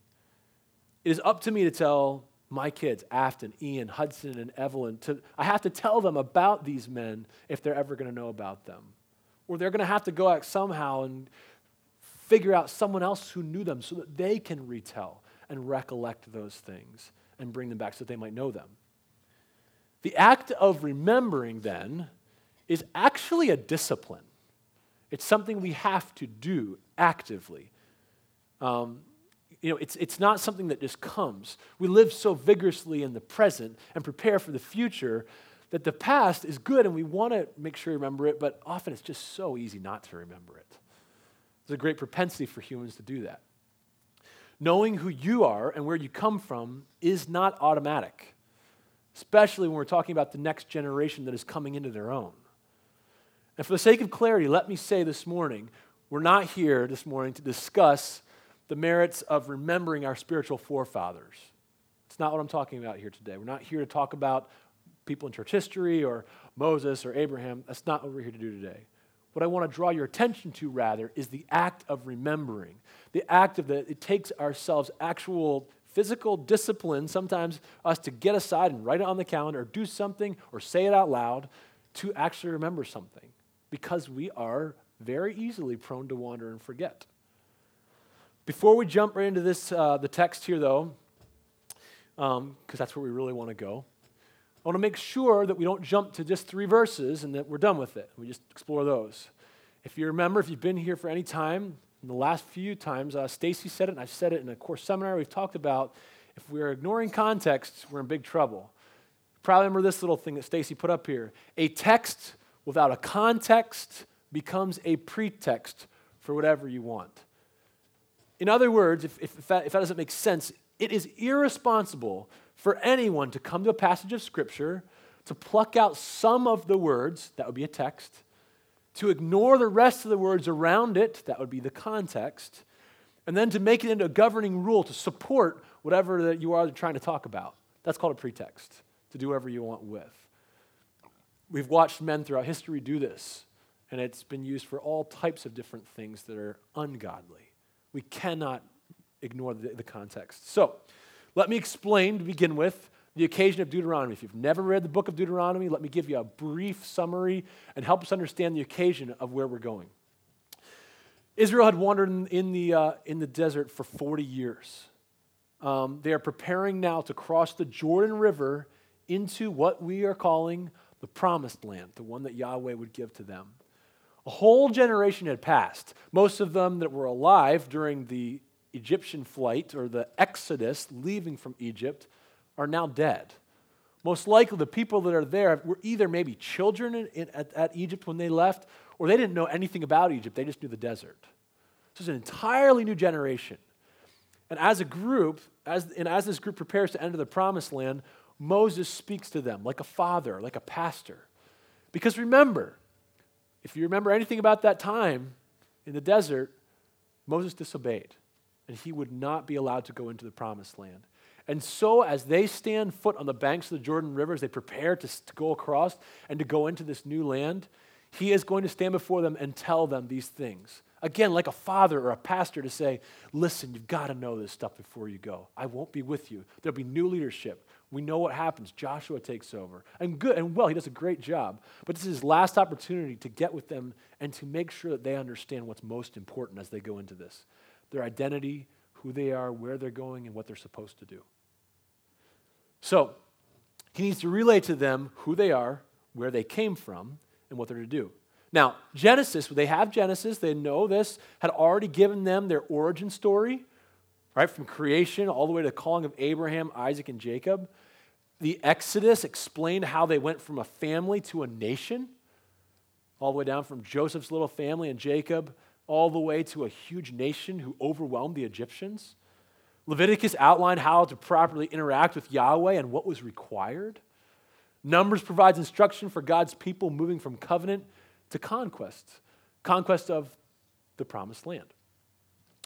It 1.04 1.10
is 1.10 1.20
up 1.24 1.40
to 1.42 1.50
me 1.50 1.64
to 1.64 1.70
tell 1.70 2.24
my 2.50 2.70
kids, 2.70 3.04
Afton, 3.10 3.52
Ian, 3.62 3.88
Hudson, 3.88 4.38
and 4.38 4.52
Evelyn, 4.56 4.98
to, 4.98 5.20
I 5.38 5.44
have 5.44 5.62
to 5.62 5.70
tell 5.70 6.00
them 6.00 6.16
about 6.16 6.64
these 6.64 6.88
men 6.88 7.26
if 7.48 7.62
they're 7.62 7.74
ever 7.74 7.94
going 7.94 8.08
to 8.12 8.14
know 8.14 8.28
about 8.28 8.66
them. 8.66 8.82
Or 9.46 9.56
they're 9.56 9.70
going 9.70 9.80
to 9.80 9.86
have 9.86 10.04
to 10.04 10.12
go 10.12 10.28
out 10.28 10.44
somehow 10.44 11.04
and 11.04 11.30
figure 12.26 12.52
out 12.52 12.68
someone 12.68 13.02
else 13.02 13.30
who 13.30 13.42
knew 13.42 13.64
them 13.64 13.82
so 13.82 13.96
that 13.96 14.16
they 14.16 14.38
can 14.38 14.66
retell 14.66 15.22
and 15.48 15.68
recollect 15.68 16.32
those 16.32 16.54
things 16.54 17.12
and 17.38 17.52
bring 17.52 17.68
them 17.68 17.78
back 17.78 17.94
so 17.94 17.98
that 18.00 18.08
they 18.08 18.16
might 18.16 18.34
know 18.34 18.50
them. 18.50 18.68
The 20.02 20.16
act 20.16 20.50
of 20.52 20.82
remembering, 20.82 21.60
then, 21.60 22.08
is 22.68 22.84
actually 22.94 23.50
a 23.50 23.56
discipline. 23.56 24.24
It's 25.10 25.24
something 25.24 25.60
we 25.60 25.72
have 25.72 26.14
to 26.16 26.26
do 26.26 26.78
actively. 26.96 27.70
Um, 28.60 29.00
you 29.62 29.70
know, 29.70 29.76
it's, 29.76 29.96
it's 29.96 30.18
not 30.18 30.40
something 30.40 30.68
that 30.68 30.80
just 30.80 31.00
comes. 31.00 31.58
We 31.78 31.88
live 31.88 32.12
so 32.12 32.34
vigorously 32.34 33.02
in 33.02 33.12
the 33.12 33.20
present 33.20 33.78
and 33.94 34.02
prepare 34.02 34.38
for 34.38 34.52
the 34.52 34.58
future 34.58 35.26
that 35.70 35.84
the 35.84 35.92
past 35.92 36.44
is 36.44 36.58
good 36.58 36.86
and 36.86 36.94
we 36.94 37.02
want 37.02 37.32
to 37.32 37.48
make 37.56 37.76
sure 37.76 37.92
we 37.92 37.96
remember 37.96 38.26
it, 38.26 38.40
but 38.40 38.60
often 38.64 38.92
it's 38.92 39.02
just 39.02 39.34
so 39.34 39.56
easy 39.56 39.78
not 39.78 40.02
to 40.04 40.16
remember 40.16 40.56
it. 40.56 40.78
There's 41.66 41.76
a 41.76 41.78
great 41.78 41.98
propensity 41.98 42.46
for 42.46 42.60
humans 42.60 42.96
to 42.96 43.02
do 43.02 43.22
that. 43.22 43.40
Knowing 44.58 44.94
who 44.94 45.08
you 45.08 45.44
are 45.44 45.70
and 45.70 45.86
where 45.86 45.96
you 45.96 46.08
come 46.08 46.38
from 46.38 46.84
is 47.00 47.28
not 47.28 47.56
automatic, 47.60 48.34
especially 49.14 49.68
when 49.68 49.76
we're 49.76 49.84
talking 49.84 50.12
about 50.12 50.32
the 50.32 50.38
next 50.38 50.68
generation 50.68 51.26
that 51.26 51.34
is 51.34 51.44
coming 51.44 51.74
into 51.74 51.90
their 51.90 52.10
own. 52.10 52.32
And 53.56 53.66
for 53.66 53.72
the 53.72 53.78
sake 53.78 54.00
of 54.00 54.10
clarity, 54.10 54.48
let 54.48 54.68
me 54.68 54.76
say 54.76 55.02
this 55.02 55.26
morning 55.26 55.70
we're 56.08 56.20
not 56.20 56.44
here 56.44 56.88
this 56.88 57.06
morning 57.06 57.32
to 57.34 57.42
discuss 57.42 58.22
the 58.70 58.76
merits 58.76 59.22
of 59.22 59.48
remembering 59.48 60.06
our 60.06 60.14
spiritual 60.14 60.56
forefathers. 60.56 61.36
It's 62.06 62.20
not 62.20 62.30
what 62.30 62.40
I'm 62.40 62.46
talking 62.46 62.78
about 62.78 62.98
here 62.98 63.10
today. 63.10 63.36
We're 63.36 63.44
not 63.44 63.62
here 63.62 63.80
to 63.80 63.86
talk 63.86 64.12
about 64.12 64.48
people 65.06 65.26
in 65.26 65.32
church 65.32 65.50
history 65.50 66.04
or 66.04 66.24
Moses 66.56 67.04
or 67.04 67.12
Abraham. 67.12 67.64
That's 67.66 67.84
not 67.84 68.04
what 68.04 68.12
we're 68.12 68.22
here 68.22 68.30
to 68.30 68.38
do 68.38 68.52
today. 68.60 68.86
What 69.32 69.42
I 69.42 69.48
want 69.48 69.68
to 69.68 69.74
draw 69.74 69.90
your 69.90 70.04
attention 70.04 70.52
to, 70.52 70.70
rather, 70.70 71.10
is 71.16 71.26
the 71.26 71.44
act 71.50 71.84
of 71.88 72.06
remembering. 72.06 72.76
The 73.10 73.24
act 73.28 73.58
of 73.58 73.66
that, 73.66 73.90
it 73.90 74.00
takes 74.00 74.30
ourselves 74.38 74.88
actual 75.00 75.68
physical 75.88 76.36
discipline, 76.36 77.08
sometimes 77.08 77.60
us 77.84 77.98
to 77.98 78.12
get 78.12 78.36
aside 78.36 78.70
and 78.70 78.86
write 78.86 79.00
it 79.00 79.06
on 79.06 79.16
the 79.16 79.24
calendar, 79.24 79.62
or 79.62 79.64
do 79.64 79.84
something, 79.84 80.36
or 80.52 80.60
say 80.60 80.86
it 80.86 80.94
out 80.94 81.10
loud 81.10 81.48
to 81.94 82.14
actually 82.14 82.52
remember 82.52 82.84
something. 82.84 83.30
Because 83.70 84.08
we 84.08 84.30
are 84.36 84.76
very 85.00 85.34
easily 85.34 85.74
prone 85.74 86.06
to 86.06 86.14
wander 86.14 86.52
and 86.52 86.62
forget. 86.62 87.06
Before 88.46 88.76
we 88.76 88.86
jump 88.86 89.16
right 89.16 89.26
into 89.26 89.42
this, 89.42 89.70
uh, 89.70 89.96
the 89.98 90.08
text 90.08 90.44
here, 90.44 90.58
though, 90.58 90.94
because 92.16 92.38
um, 92.38 92.56
that's 92.72 92.96
where 92.96 93.02
we 93.02 93.10
really 93.10 93.32
want 93.32 93.48
to 93.48 93.54
go, 93.54 93.84
I 94.64 94.68
want 94.68 94.74
to 94.74 94.80
make 94.80 94.96
sure 94.96 95.46
that 95.46 95.56
we 95.56 95.64
don't 95.64 95.82
jump 95.82 96.12
to 96.14 96.24
just 96.24 96.46
three 96.46 96.66
verses 96.66 97.24
and 97.24 97.34
that 97.34 97.48
we're 97.48 97.58
done 97.58 97.78
with 97.78 97.96
it. 97.96 98.10
We 98.18 98.26
just 98.26 98.42
explore 98.50 98.84
those. 98.84 99.28
If 99.84 99.96
you 99.96 100.06
remember, 100.06 100.40
if 100.40 100.50
you've 100.50 100.60
been 100.60 100.76
here 100.76 100.96
for 100.96 101.08
any 101.08 101.22
time, 101.22 101.78
in 102.02 102.08
the 102.08 102.14
last 102.14 102.44
few 102.44 102.74
times, 102.74 103.16
uh, 103.16 103.28
Stacy 103.28 103.68
said 103.68 103.88
it, 103.88 103.92
and 103.92 104.00
I've 104.00 104.10
said 104.10 104.32
it 104.32 104.40
in 104.40 104.48
a 104.48 104.56
course 104.56 104.82
seminar. 104.82 105.16
We've 105.16 105.28
talked 105.28 105.54
about 105.54 105.94
if 106.36 106.48
we're 106.50 106.72
ignoring 106.72 107.10
context, 107.10 107.86
we're 107.90 108.00
in 108.00 108.06
big 108.06 108.22
trouble. 108.22 108.70
Probably 109.42 109.64
remember 109.64 109.82
this 109.82 110.02
little 110.02 110.16
thing 110.16 110.34
that 110.34 110.44
Stacy 110.44 110.74
put 110.74 110.90
up 110.90 111.06
here. 111.06 111.32
A 111.56 111.68
text 111.68 112.34
without 112.64 112.90
a 112.90 112.96
context 112.96 114.04
becomes 114.32 114.78
a 114.84 114.96
pretext 114.96 115.86
for 116.20 116.34
whatever 116.34 116.68
you 116.68 116.82
want. 116.82 117.24
In 118.40 118.48
other 118.48 118.70
words, 118.70 119.04
if, 119.04 119.18
if, 119.20 119.46
that, 119.48 119.66
if 119.66 119.72
that 119.72 119.80
doesn't 119.80 119.98
make 119.98 120.10
sense, 120.10 120.50
it 120.78 120.90
is 120.90 121.06
irresponsible 121.18 122.28
for 122.56 122.78
anyone 122.78 123.30
to 123.30 123.38
come 123.38 123.62
to 123.64 123.70
a 123.70 123.74
passage 123.74 124.12
of 124.14 124.22
Scripture, 124.22 124.82
to 125.26 125.34
pluck 125.34 125.76
out 125.76 125.96
some 125.96 126.46
of 126.46 126.66
the 126.66 126.78
words, 126.78 127.32
that 127.36 127.46
would 127.46 127.54
be 127.54 127.64
a 127.64 127.68
text, 127.68 128.22
to 128.94 129.10
ignore 129.10 129.58
the 129.58 129.68
rest 129.68 130.04
of 130.04 130.10
the 130.10 130.18
words 130.18 130.48
around 130.48 130.96
it, 130.96 131.22
that 131.26 131.38
would 131.38 131.50
be 131.50 131.60
the 131.60 131.70
context, 131.70 132.64
and 133.26 133.36
then 133.36 133.50
to 133.50 133.60
make 133.60 133.84
it 133.84 133.90
into 133.90 134.06
a 134.06 134.08
governing 134.08 134.62
rule 134.62 134.82
to 134.82 134.92
support 134.94 135.62
whatever 135.82 136.22
that 136.22 136.40
you 136.40 136.54
are 136.54 136.70
trying 136.70 136.94
to 136.94 137.00
talk 137.00 137.26
about. 137.26 137.54
That's 137.82 137.98
called 137.98 138.12
a 138.12 138.16
pretext, 138.16 138.74
to 139.12 139.18
do 139.18 139.28
whatever 139.28 139.50
you 139.50 139.62
want 139.62 139.82
with. 139.82 140.12
We've 141.50 141.68
watched 141.68 142.00
men 142.00 142.24
throughout 142.24 142.46
history 142.46 142.80
do 142.80 142.98
this, 142.98 143.44
and 143.90 144.00
it's 144.00 144.22
been 144.22 144.44
used 144.44 144.66
for 144.66 144.80
all 144.80 145.04
types 145.04 145.44
of 145.44 145.54
different 145.54 145.86
things 145.88 146.22
that 146.22 146.38
are 146.38 146.56
ungodly. 146.74 147.49
We 147.92 148.02
cannot 148.02 148.62
ignore 149.22 149.54
the, 149.54 149.68
the 149.68 149.82
context. 149.82 150.50
So, 150.50 150.76
let 151.34 151.48
me 151.48 151.56
explain 151.56 152.18
to 152.18 152.24
begin 152.24 152.56
with 152.56 152.90
the 153.14 153.24
occasion 153.24 153.60
of 153.62 153.70
Deuteronomy. 153.70 154.12
If 154.12 154.22
you've 154.22 154.34
never 154.34 154.62
read 154.62 154.82
the 154.82 154.88
book 154.88 155.08
of 155.08 155.16
Deuteronomy, 155.16 155.68
let 155.68 155.82
me 155.82 155.88
give 155.88 156.08
you 156.08 156.18
a 156.18 156.24
brief 156.24 156.84
summary 156.84 157.44
and 157.76 157.84
help 157.84 158.02
us 158.02 158.12
understand 158.12 158.56
the 158.56 158.60
occasion 158.60 159.14
of 159.20 159.32
where 159.32 159.46
we're 159.46 159.58
going. 159.58 159.88
Israel 161.36 161.66
had 161.66 161.76
wandered 161.76 162.08
in, 162.08 162.26
in 162.28 162.52
the, 162.52 162.74
uh, 162.74 162.92
in 163.06 163.18
the 163.18 163.26
desert 163.26 163.70
for 163.70 163.84
40 163.84 164.22
years. 164.22 164.84
Um, 165.60 166.00
they 166.02 166.12
are 166.12 166.18
preparing 166.18 166.80
now 166.80 167.00
to 167.02 167.14
cross 167.14 167.52
the 167.52 167.64
Jordan 167.64 168.14
River 168.14 168.68
into 169.08 169.50
what 169.50 169.82
we 169.82 170.04
are 170.04 170.14
calling 170.14 170.70
the 171.00 171.06
promised 171.06 171.64
land, 171.64 171.92
the 171.94 172.02
one 172.02 172.22
that 172.24 172.34
Yahweh 172.34 172.74
would 172.74 172.92
give 172.92 173.12
to 173.14 173.22
them. 173.22 173.48
A 174.26 174.30
whole 174.30 174.68
generation 174.68 175.26
had 175.26 175.40
passed. 175.40 175.94
Most 176.12 176.40
of 176.40 176.52
them 176.52 176.80
that 176.80 176.92
were 176.92 177.04
alive 177.04 177.68
during 177.68 178.06
the 178.06 178.40
Egyptian 178.72 179.24
flight 179.24 179.74
or 179.74 179.88
the 179.88 180.08
exodus 180.18 180.86
leaving 180.90 181.36
from 181.36 181.54
Egypt 181.58 182.06
are 182.58 182.66
now 182.66 182.86
dead. 182.86 183.34
Most 184.04 184.26
likely, 184.26 184.56
the 184.56 184.66
people 184.66 185.02
that 185.02 185.14
are 185.14 185.24
there 185.24 185.60
were 185.64 185.78
either 185.82 186.08
maybe 186.08 186.34
children 186.34 186.94
in, 186.94 187.06
in, 187.08 187.30
at, 187.34 187.52
at 187.54 187.76
Egypt 187.76 188.06
when 188.06 188.16
they 188.16 188.28
left, 188.28 188.66
or 188.98 189.08
they 189.08 189.16
didn't 189.16 189.34
know 189.34 189.44
anything 189.44 189.82
about 189.82 190.12
Egypt. 190.12 190.36
They 190.36 190.44
just 190.44 190.62
knew 190.62 190.68
the 190.68 190.76
desert. 190.76 191.18
So 191.94 192.02
it's 192.02 192.08
an 192.08 192.14
entirely 192.14 192.84
new 192.84 192.94
generation. 192.94 193.58
And 194.48 194.58
as 194.58 194.80
a 194.80 194.84
group, 194.84 195.40
as, 195.66 195.90
and 195.92 196.08
as 196.08 196.24
this 196.24 196.38
group 196.38 196.56
prepares 196.56 196.92
to 196.92 197.02
enter 197.02 197.16
the 197.16 197.26
promised 197.26 197.72
land, 197.72 198.02
Moses 198.38 198.88
speaks 198.88 199.28
to 199.30 199.40
them 199.40 199.62
like 199.64 199.80
a 199.80 199.84
father, 199.84 200.40
like 200.40 200.56
a 200.56 200.60
pastor. 200.60 201.26
Because 201.92 202.16
remember, 202.16 202.78
if 203.62 203.76
you 203.76 203.82
remember 203.84 204.10
anything 204.10 204.38
about 204.38 204.62
that 204.62 204.78
time 204.78 205.34
in 205.86 205.92
the 205.92 206.00
desert, 206.00 206.52
Moses 207.26 207.54
disobeyed, 207.54 208.14
and 208.68 208.76
he 208.76 208.92
would 208.92 209.12
not 209.12 209.46
be 209.46 209.56
allowed 209.56 209.84
to 209.86 209.92
go 209.92 210.08
into 210.08 210.24
the 210.24 210.30
promised 210.30 210.78
land. 210.78 211.06
And 211.48 211.62
so, 211.62 212.02
as 212.02 212.24
they 212.24 212.46
stand 212.46 212.94
foot 212.94 213.16
on 213.16 213.26
the 213.26 213.34
banks 213.34 213.70
of 213.70 213.78
the 213.78 213.84
Jordan 213.84 214.14
River, 214.14 214.34
as 214.34 214.40
they 214.40 214.48
prepare 214.48 214.94
to, 214.96 215.08
to 215.08 215.34
go 215.34 215.50
across 215.50 215.98
and 216.28 216.38
to 216.38 216.44
go 216.44 216.66
into 216.66 216.84
this 216.84 217.04
new 217.04 217.26
land, 217.26 217.66
he 218.12 218.32
is 218.32 218.44
going 218.44 218.62
to 218.62 218.68
stand 218.68 218.92
before 218.92 219.22
them 219.22 219.36
and 219.38 219.54
tell 219.54 219.86
them 219.86 220.08
these 220.08 220.26
things. 220.26 220.82
Again, 221.02 221.32
like 221.32 221.46
a 221.46 221.52
father 221.52 221.98
or 222.00 222.10
a 222.10 222.16
pastor 222.16 222.60
to 222.60 222.70
say, 222.70 223.00
listen, 223.32 223.72
you've 223.72 223.86
got 223.86 224.08
to 224.08 224.14
know 224.14 224.38
this 224.38 224.52
stuff 224.52 224.76
before 224.76 225.08
you 225.08 225.18
go. 225.18 225.48
I 225.56 225.66
won't 225.66 225.92
be 225.92 226.02
with 226.02 226.30
you. 226.30 226.44
There'll 226.60 226.76
be 226.76 226.84
new 226.84 227.08
leadership. 227.08 227.66
We 227.90 228.02
know 228.02 228.18
what 228.18 228.32
happens. 228.32 228.72
Joshua 228.72 229.18
takes 229.18 229.52
over. 229.52 229.84
And 229.98 230.18
good 230.18 230.38
and 230.38 230.54
well, 230.54 230.68
he 230.68 230.74
does 230.74 230.86
a 230.86 230.90
great 230.90 231.20
job. 231.20 231.60
But 231.86 231.96
this 231.96 232.04
is 232.04 232.16
his 232.16 232.24
last 232.24 232.56
opportunity 232.56 233.16
to 233.16 233.28
get 233.28 233.52
with 233.52 233.68
them 233.68 233.94
and 234.20 234.32
to 234.34 234.46
make 234.46 234.70
sure 234.70 234.92
that 234.92 235.02
they 235.02 235.16
understand 235.16 235.66
what's 235.66 235.82
most 235.82 236.16
important 236.16 236.60
as 236.60 236.68
they 236.68 236.80
go 236.80 236.98
into 236.98 237.14
this 237.14 237.44
their 237.90 238.04
identity, 238.04 238.68
who 238.92 239.12
they 239.12 239.32
are, 239.32 239.52
where 239.52 239.76
they're 239.76 239.90
going, 239.90 240.26
and 240.26 240.34
what 240.34 240.46
they're 240.46 240.54
supposed 240.54 240.98
to 241.00 241.04
do. 241.04 241.24
So, 242.80 243.16
he 243.92 244.04
needs 244.04 244.20
to 244.20 244.28
relay 244.28 244.60
to 244.60 244.76
them 244.76 245.10
who 245.16 245.34
they 245.34 245.50
are, 245.50 245.82
where 246.12 246.30
they 246.30 246.44
came 246.44 246.76
from, 246.76 247.18
and 247.48 247.58
what 247.58 247.68
they're 247.68 247.78
to 247.78 247.86
do. 247.86 248.12
Now, 248.52 248.76
Genesis, 248.94 249.46
they 249.48 249.66
have 249.66 249.90
Genesis, 249.90 250.38
they 250.38 250.54
know 250.54 250.86
this, 250.86 251.18
had 251.40 251.50
already 251.50 251.88
given 251.88 252.24
them 252.24 252.48
their 252.48 252.62
origin 252.62 253.10
story, 253.10 253.64
right, 254.34 254.50
from 254.50 254.64
creation 254.64 255.28
all 255.28 255.46
the 255.46 255.52
way 255.52 255.62
to 255.62 255.68
the 255.68 255.72
calling 255.72 256.04
of 256.04 256.12
Abraham, 256.18 256.70
Isaac, 256.74 257.08
and 257.08 257.20
Jacob. 257.20 257.68
The 258.40 258.58
Exodus 258.62 259.24
explained 259.24 259.84
how 259.84 260.06
they 260.06 260.18
went 260.18 260.40
from 260.40 260.58
a 260.58 260.64
family 260.64 261.20
to 261.22 261.42
a 261.42 261.46
nation, 261.46 262.08
all 263.18 263.32
the 263.32 263.38
way 263.38 263.44
down 263.44 263.64
from 263.64 263.82
Joseph's 263.82 264.32
little 264.32 264.48
family 264.48 264.88
and 264.88 264.98
Jacob, 264.98 265.54
all 265.86 266.08
the 266.08 266.18
way 266.18 266.42
to 266.44 266.64
a 266.64 266.68
huge 266.68 267.12
nation 267.12 267.58
who 267.58 267.76
overwhelmed 267.80 268.34
the 268.34 268.44
Egyptians. 268.44 269.16
Leviticus 269.86 270.34
outlined 270.38 270.80
how 270.80 271.04
to 271.04 271.16
properly 271.16 271.66
interact 271.66 272.14
with 272.14 272.32
Yahweh 272.32 272.74
and 272.74 272.90
what 272.90 273.04
was 273.04 273.22
required. 273.22 274.00
Numbers 274.82 275.22
provides 275.22 275.58
instruction 275.58 276.08
for 276.08 276.22
God's 276.22 276.54
people 276.54 276.88
moving 276.88 277.18
from 277.18 277.36
covenant 277.36 277.84
to 278.30 278.38
conquest, 278.38 279.20
conquest 279.62 280.10
of 280.10 280.30
the 280.96 281.04
promised 281.04 281.46
land. 281.46 281.74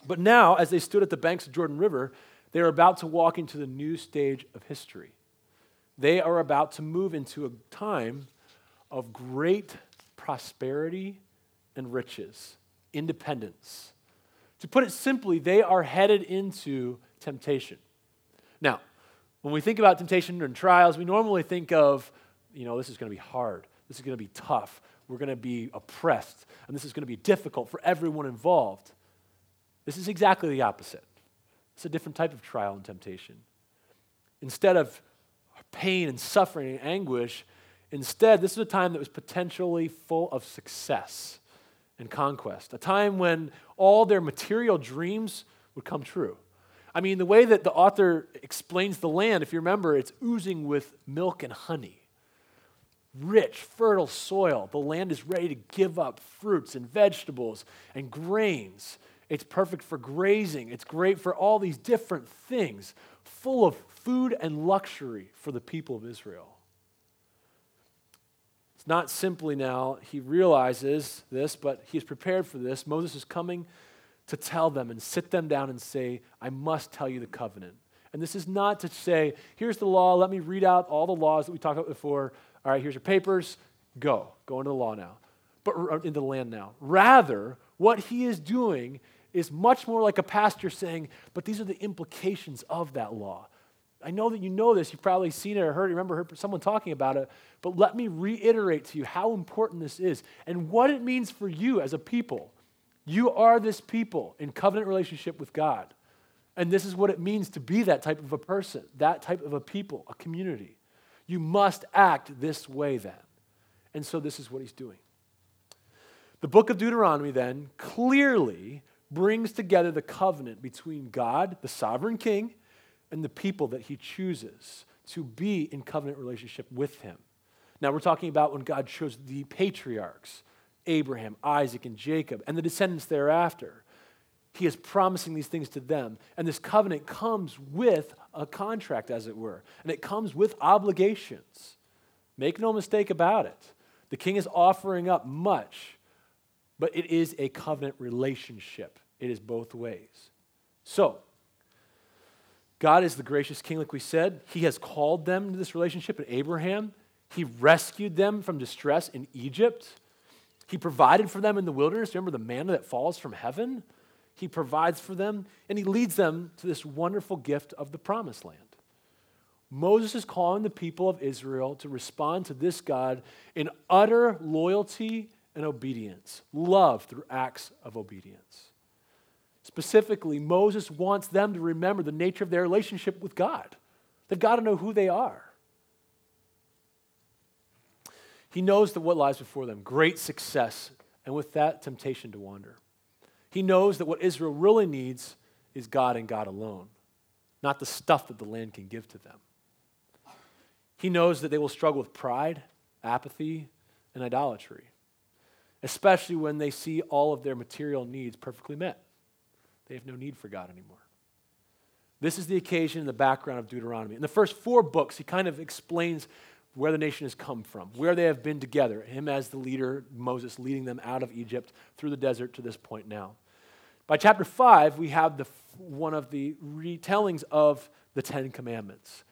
But 0.07 0.21
now, 0.21 0.54
as 0.54 0.71
they 0.71 0.78
stood 0.78 1.02
at 1.02 1.11
the 1.11 1.16
banks 1.16 1.47
of 1.47 1.52
Jordan 1.52 1.78
River, 1.78 2.12
they 2.52 2.61
are 2.61 2.69
about 2.69 2.99
to 2.99 3.07
walk 3.07 3.38
into 3.38 3.57
the 3.57 3.66
new 3.66 3.97
stage 3.97 4.47
of 4.54 4.62
history. 4.64 5.12
They 5.97 6.21
are 6.21 6.39
about 6.39 6.73
to 6.73 6.83
move 6.83 7.15
into 7.15 7.47
a 7.47 7.51
time 7.71 8.27
of 8.91 9.13
great 9.13 9.77
prosperity 10.17 11.21
and 11.77 11.93
riches, 11.93 12.57
independence. 12.93 13.93
To 14.61 14.69
put 14.69 14.85
it 14.85 14.91
simply, 14.91 15.39
they 15.39 15.63
are 15.63 15.83
headed 15.83 16.23
into 16.23 16.99
temptation. 17.21 17.79
Now, 18.61 18.81
when 19.43 19.53
we 19.53 19.61
think 19.61 19.79
about 19.79 19.99
temptation 19.99 20.41
and 20.43 20.57
trials, 20.57 20.97
we 20.97 21.05
normally 21.05 21.43
think 21.43 21.71
of, 21.71 22.11
you 22.55 22.65
know, 22.65 22.79
this 22.79 22.89
is 22.89 22.97
going 22.97 23.11
to 23.11 23.15
be 23.15 23.21
hard. 23.21 23.67
This 23.89 23.99
is 23.99 24.05
going 24.05 24.17
to 24.17 24.23
be 24.23 24.31
tough. 24.33 24.81
We're 25.07 25.19
going 25.19 25.29
to 25.29 25.37
be 25.37 25.69
oppressed. 25.75 26.47
And 26.67 26.75
this 26.75 26.85
is 26.85 26.93
going 26.93 27.03
to 27.03 27.07
be 27.07 27.17
difficult 27.17 27.69
for 27.69 27.81
everyone 27.85 28.27
involved. 28.27 28.93
This 29.85 29.99
is 29.99 30.09
exactly 30.09 30.49
the 30.49 30.63
opposite. 30.63 31.05
It's 31.75 31.85
a 31.85 31.91
different 31.91 32.17
type 32.17 32.33
of 32.33 32.41
trial 32.41 32.73
and 32.73 32.85
temptation. 32.85 33.37
Instead 34.41 34.77
of 34.77 35.03
pain 35.75 36.09
and 36.09 36.19
suffering 36.19 36.78
and 36.78 36.88
anguish, 36.88 37.45
instead, 37.90 38.40
this 38.40 38.52
is 38.52 38.59
a 38.59 38.64
time 38.64 38.93
that 38.93 38.99
was 38.99 39.09
potentially 39.09 39.88
full 39.88 40.31
of 40.31 40.45
success 40.45 41.40
and 41.99 42.11
conquest, 42.11 42.73
a 42.73 42.78
time 42.78 43.19
when 43.19 43.50
all 43.76 44.07
their 44.07 44.21
material 44.21 44.78
dreams 44.78 45.45
would 45.75 45.85
come 45.85 46.02
true. 46.02 46.37
I 46.95 47.00
mean, 47.00 47.19
the 47.19 47.26
way 47.26 47.45
that 47.45 47.64
the 47.64 47.73
author 47.73 48.28
explains 48.43 48.99
the 48.99 49.09
land, 49.09 49.43
if 49.43 49.52
you 49.52 49.59
remember, 49.59 49.97
it's 49.97 50.12
oozing 50.23 50.66
with 50.69 50.95
milk 51.07 51.43
and 51.43 51.52
honey. 51.52 52.00
Rich, 53.19 53.59
fertile 53.59 54.07
soil. 54.07 54.69
The 54.71 54.78
land 54.78 55.11
is 55.11 55.26
ready 55.26 55.49
to 55.49 55.54
give 55.54 55.99
up 55.99 56.21
fruits 56.21 56.75
and 56.75 56.90
vegetables 56.90 57.64
and 57.95 58.11
grains. 58.11 58.99
It's 59.28 59.45
perfect 59.45 59.83
for 59.83 59.99
grazing. 59.99 60.69
It's 60.71 60.85
great 60.85 61.19
for 61.19 61.35
all 61.35 61.59
these 61.59 61.78
different 61.78 62.28
things, 62.28 62.95
full 63.23 63.64
of 63.64 63.76
food 63.88 64.37
and 64.38 64.66
luxury 64.66 65.31
for 65.35 65.50
the 65.52 65.61
people 65.61 65.97
of 65.97 66.04
Israel. 66.04 66.57
It's 68.76 68.87
not 68.87 69.11
simply 69.11 69.57
now, 69.57 69.99
he 70.11 70.21
realizes 70.21 71.23
this, 71.33 71.57
but 71.57 71.83
he's 71.90 72.04
prepared 72.04 72.47
for 72.47 72.59
this. 72.59 72.87
Moses 72.87 73.14
is 73.14 73.25
coming 73.25 73.64
to 74.26 74.37
tell 74.37 74.71
them 74.71 74.90
and 74.90 75.00
sit 75.00 75.31
them 75.31 75.49
down 75.49 75.71
and 75.71 75.81
say, 75.81 76.21
I 76.40 76.50
must 76.50 76.93
tell 76.93 77.09
you 77.09 77.21
the 77.21 77.26
covenant. 77.26 77.75
And 78.12 78.23
this 78.23 78.37
is 78.37 78.47
not 78.47 78.81
to 78.81 78.88
say, 78.88 79.35
here's 79.57 79.78
the 79.78 79.87
law, 79.87 80.14
let 80.14 80.31
me 80.31 80.40
read 80.40 80.64
out 80.64 80.88
all 80.88 81.07
the 81.07 81.14
laws 81.14 81.47
that 81.47 81.52
we 81.52 81.59
talked 81.59 81.78
about 81.78 81.88
before. 81.88 82.33
All 82.64 82.73
right, 82.73 82.81
here's 82.81 82.95
your 82.95 83.00
papers, 83.00 83.57
go. 83.99 84.28
Go 84.47 84.61
into 84.61 84.69
the 84.69 84.75
law 84.75 84.95
now, 84.95 85.16
but 85.64 85.75
uh, 85.76 85.97
into 85.97 86.21
the 86.21 86.23
land 86.23 86.50
now. 86.50 86.73
Rather, 86.81 87.57
what 87.76 87.99
he 87.99 88.25
is 88.25 88.38
doing 88.38 89.00
is 89.35 89.53
much 89.53 89.87
more 89.87 90.00
like 90.00 90.17
a 90.17 90.23
pastor 90.23 90.71
saying, 90.71 91.09
but 91.35 91.45
these 91.45 91.61
are 91.61 91.64
the 91.64 91.79
implications 91.83 92.62
of 92.71 92.95
that 92.95 93.12
law. 93.12 93.49
I 94.03 94.11
know 94.11 94.31
that 94.31 94.41
you 94.41 94.50
know 94.50 94.75
this. 94.75 94.93
You've 94.93 95.03
probably 95.03 95.31
seen 95.31 95.57
it 95.57 95.61
or 95.61 95.73
heard 95.73 95.91
it. 95.91 95.95
Remember 95.95 96.14
heard 96.17 96.38
someone 96.38 96.61
talking 96.61 96.93
about 96.93 97.17
it. 97.17 97.29
But 97.62 97.76
let 97.76 97.97
me 97.97 98.09
reiterate 98.09 98.85
to 98.87 98.99
you 98.99 99.05
how 99.05 99.33
important 99.33 99.81
this 99.81 99.99
is 99.99 100.23
and 100.47 100.71
what 100.71 100.91
it 100.91 101.03
means 101.03 101.31
for 101.31 101.49
you 101.49 101.81
as 101.81 101.95
a 101.95 101.99
people. 101.99 102.53
You 103.06 103.30
are 103.30 103.58
this 103.58 103.80
people 103.80 104.37
in 104.39 104.52
covenant 104.52 104.87
relationship 104.87 105.41
with 105.41 105.52
God. 105.52 105.93
And 106.56 106.71
this 106.71 106.85
is 106.85 106.95
what 106.95 107.11
it 107.11 107.19
means 107.19 107.49
to 107.50 107.61
be 107.61 107.82
that 107.82 108.02
type 108.02 108.21
of 108.21 108.32
a 108.32 108.39
person, 108.39 108.85
that 108.99 109.23
type 109.23 109.43
of 109.43 109.52
a 109.52 109.61
people, 109.61 110.04
a 110.08 110.15
community. 110.15 110.76
You 111.26 111.41
must 111.41 111.85
act 111.93 112.41
this 112.41 112.69
way 112.69 112.99
then. 112.99 113.13
And 113.95 114.04
so 114.04 114.21
this 114.21 114.39
is 114.39 114.50
what 114.50 114.61
he's 114.61 114.73
doing. 114.73 114.99
The 116.43 116.49
book 116.49 116.69
of 116.69 116.76
Deuteronomy 116.76 117.30
then 117.30 117.71
clearly 117.78 118.82
brings 119.15 119.53
together 119.53 119.91
the 119.91 120.03
covenant 120.03 120.61
between 120.61 121.11
God, 121.11 121.57
the 121.63 121.69
sovereign 121.69 122.19
king, 122.19 122.55
and 123.11 123.25
the 123.25 123.29
people 123.29 123.69
that 123.69 123.83
he 123.83 123.97
chooses 123.97 124.85
to 125.07 125.23
be 125.23 125.63
in 125.63 125.83
covenant 125.83 126.19
relationship 126.19 126.71
with 126.73 127.00
him. 127.00 127.19
Now, 127.81 127.93
we're 127.93 128.00
talking 128.00 128.29
about 128.29 128.53
when 128.53 128.63
God 128.63 128.87
chose 128.87 129.19
the 129.25 129.45
patriarchs 129.45 130.43
Abraham, 130.87 131.37
Isaac, 131.43 131.87
and 131.87 131.97
Jacob, 131.97 132.43
and 132.47 132.59
the 132.59 132.63
descendants 132.63 133.07
thereafter. 133.07 133.85
He 134.53 134.67
is 134.67 134.77
promising 134.77 135.35
these 135.35 135.47
things 135.47 135.69
to 135.71 135.81
them. 135.81 136.19
And 136.37 136.47
this 136.47 136.59
covenant 136.59 137.07
comes 137.07 137.59
with 137.59 138.15
a 138.33 138.47
contract, 138.47 139.11
as 139.11 139.27
it 139.27 139.37
were, 139.37 139.65
and 139.83 139.91
it 139.91 140.03
comes 140.03 140.35
with 140.35 140.55
obligations. 140.61 141.77
Make 142.37 142.59
no 142.59 142.73
mistake 142.73 143.11
about 143.11 143.47
it. 143.47 143.73
The 144.11 144.17
king 144.17 144.37
is 144.37 144.49
offering 144.53 145.09
up 145.09 145.27
much, 145.27 145.99
but 146.79 146.95
it 146.95 147.07
is 147.07 147.35
a 147.39 147.49
covenant 147.49 147.97
relationship. 147.99 148.99
It 149.21 149.31
is 149.31 149.41
both 149.41 149.75
ways. 149.75 150.31
So, 150.85 151.19
God 152.79 153.05
is 153.05 153.15
the 153.15 153.23
gracious 153.23 153.63
king, 153.63 153.79
like 153.79 153.93
we 153.93 154.00
said. 154.00 154.41
He 154.47 154.61
has 154.61 154.77
called 154.77 155.25
them 155.25 155.53
to 155.53 155.59
this 155.59 155.75
relationship 155.75 156.21
in 156.21 156.27
Abraham. 156.29 156.93
He 157.35 157.45
rescued 157.45 158.17
them 158.17 158.43
from 158.43 158.59
distress 158.59 159.09
in 159.09 159.27
Egypt. 159.33 159.89
He 160.67 160.79
provided 160.79 161.31
for 161.31 161.41
them 161.41 161.57
in 161.57 161.65
the 161.65 161.73
wilderness. 161.73 162.15
Remember 162.15 162.31
the 162.31 162.39
manna 162.39 162.73
that 162.73 162.85
falls 162.85 163.19
from 163.19 163.33
heaven? 163.33 163.83
He 164.35 164.49
provides 164.49 165.00
for 165.00 165.15
them, 165.15 165.47
and 165.69 165.79
he 165.79 165.85
leads 165.85 166.17
them 166.17 166.50
to 166.59 166.67
this 166.67 166.85
wonderful 166.85 167.37
gift 167.37 167.73
of 167.75 167.93
the 167.93 167.99
promised 167.99 168.45
land. 168.45 168.59
Moses 169.71 170.15
is 170.15 170.25
calling 170.25 170.63
the 170.63 170.71
people 170.71 171.09
of 171.09 171.23
Israel 171.23 171.75
to 171.77 171.89
respond 171.89 172.47
to 172.47 172.55
this 172.55 172.81
God 172.81 173.23
in 173.55 173.71
utter 173.89 174.37
loyalty 174.41 175.31
and 175.55 175.65
obedience, 175.65 176.43
love 176.53 177.05
through 177.05 177.25
acts 177.31 177.71
of 177.83 177.97
obedience. 177.97 178.71
Specifically, 179.75 180.39
Moses 180.39 180.89
wants 180.89 181.26
them 181.26 181.52
to 181.52 181.58
remember 181.58 182.04
the 182.04 182.13
nature 182.13 182.45
of 182.45 182.50
their 182.50 182.63
relationship 182.63 183.21
with 183.21 183.34
God. 183.34 183.75
They've 184.28 184.39
got 184.39 184.54
to 184.54 184.63
know 184.63 184.76
who 184.76 184.93
they 184.93 185.08
are. 185.08 185.50
He 188.50 188.63
knows 188.63 188.93
that 188.93 189.00
what 189.00 189.17
lies 189.17 189.39
before 189.39 189.67
them 189.67 189.80
great 189.82 190.17
success, 190.17 190.93
and 191.26 191.34
with 191.34 191.54
that, 191.54 191.82
temptation 191.82 192.30
to 192.30 192.39
wander. 192.39 192.76
He 193.50 193.63
knows 193.63 193.99
that 193.99 194.04
what 194.04 194.23
Israel 194.23 194.52
really 194.52 194.87
needs 194.87 195.34
is 195.75 195.89
God 195.89 196.17
and 196.17 196.28
God 196.28 196.47
alone, 196.47 196.87
not 197.60 197.80
the 197.80 197.87
stuff 197.87 198.28
that 198.28 198.39
the 198.39 198.45
land 198.45 198.75
can 198.75 198.87
give 198.87 199.08
to 199.08 199.19
them. 199.19 199.39
He 200.99 201.10
knows 201.10 201.41
that 201.41 201.50
they 201.50 201.58
will 201.58 201.69
struggle 201.69 202.00
with 202.00 202.13
pride, 202.13 202.63
apathy, 203.02 203.71
and 204.15 204.23
idolatry, 204.23 204.84
especially 205.82 206.37
when 206.37 206.58
they 206.58 206.71
see 206.71 207.00
all 207.02 207.32
of 207.32 207.43
their 207.43 207.56
material 207.56 208.04
needs 208.04 208.37
perfectly 208.37 208.76
met. 208.76 209.03
They 209.86 209.94
have 209.94 210.06
no 210.06 210.16
need 210.16 210.36
for 210.36 210.49
God 210.49 210.70
anymore. 210.70 210.99
This 212.20 212.38
is 212.38 212.47
the 212.47 212.56
occasion 212.56 213.00
in 213.00 213.06
the 213.06 213.12
background 213.12 213.58
of 213.58 213.68
Deuteronomy. 213.68 214.14
In 214.14 214.23
the 214.23 214.28
first 214.28 214.56
four 214.56 214.82
books, 214.82 215.18
he 215.18 215.25
kind 215.25 215.47
of 215.47 215.60
explains 215.60 216.26
where 216.75 216.90
the 216.90 216.99
nation 216.99 217.25
has 217.25 217.34
come 217.34 217.62
from, 217.62 217.90
where 217.97 218.14
they 218.14 218.25
have 218.25 218.42
been 218.42 218.60
together, 218.60 219.02
him 219.02 219.28
as 219.28 219.49
the 219.49 219.56
leader, 219.56 220.04
Moses 220.14 220.58
leading 220.58 220.84
them 220.84 221.00
out 221.04 221.23
of 221.23 221.30
Egypt 221.32 221.73
through 221.97 222.10
the 222.10 222.16
desert 222.16 222.54
to 222.54 222.62
this 222.62 222.76
point 222.76 223.06
now. 223.06 223.32
By 224.06 224.16
chapter 224.16 224.44
5, 224.44 224.99
we 224.99 225.08
have 225.08 225.36
the, 225.36 225.47
one 225.78 226.14
of 226.14 226.30
the 226.30 226.54
retellings 226.64 227.44
of 227.50 227.88
the 228.14 228.23
Ten 228.23 228.50
Commandments. 228.50 229.25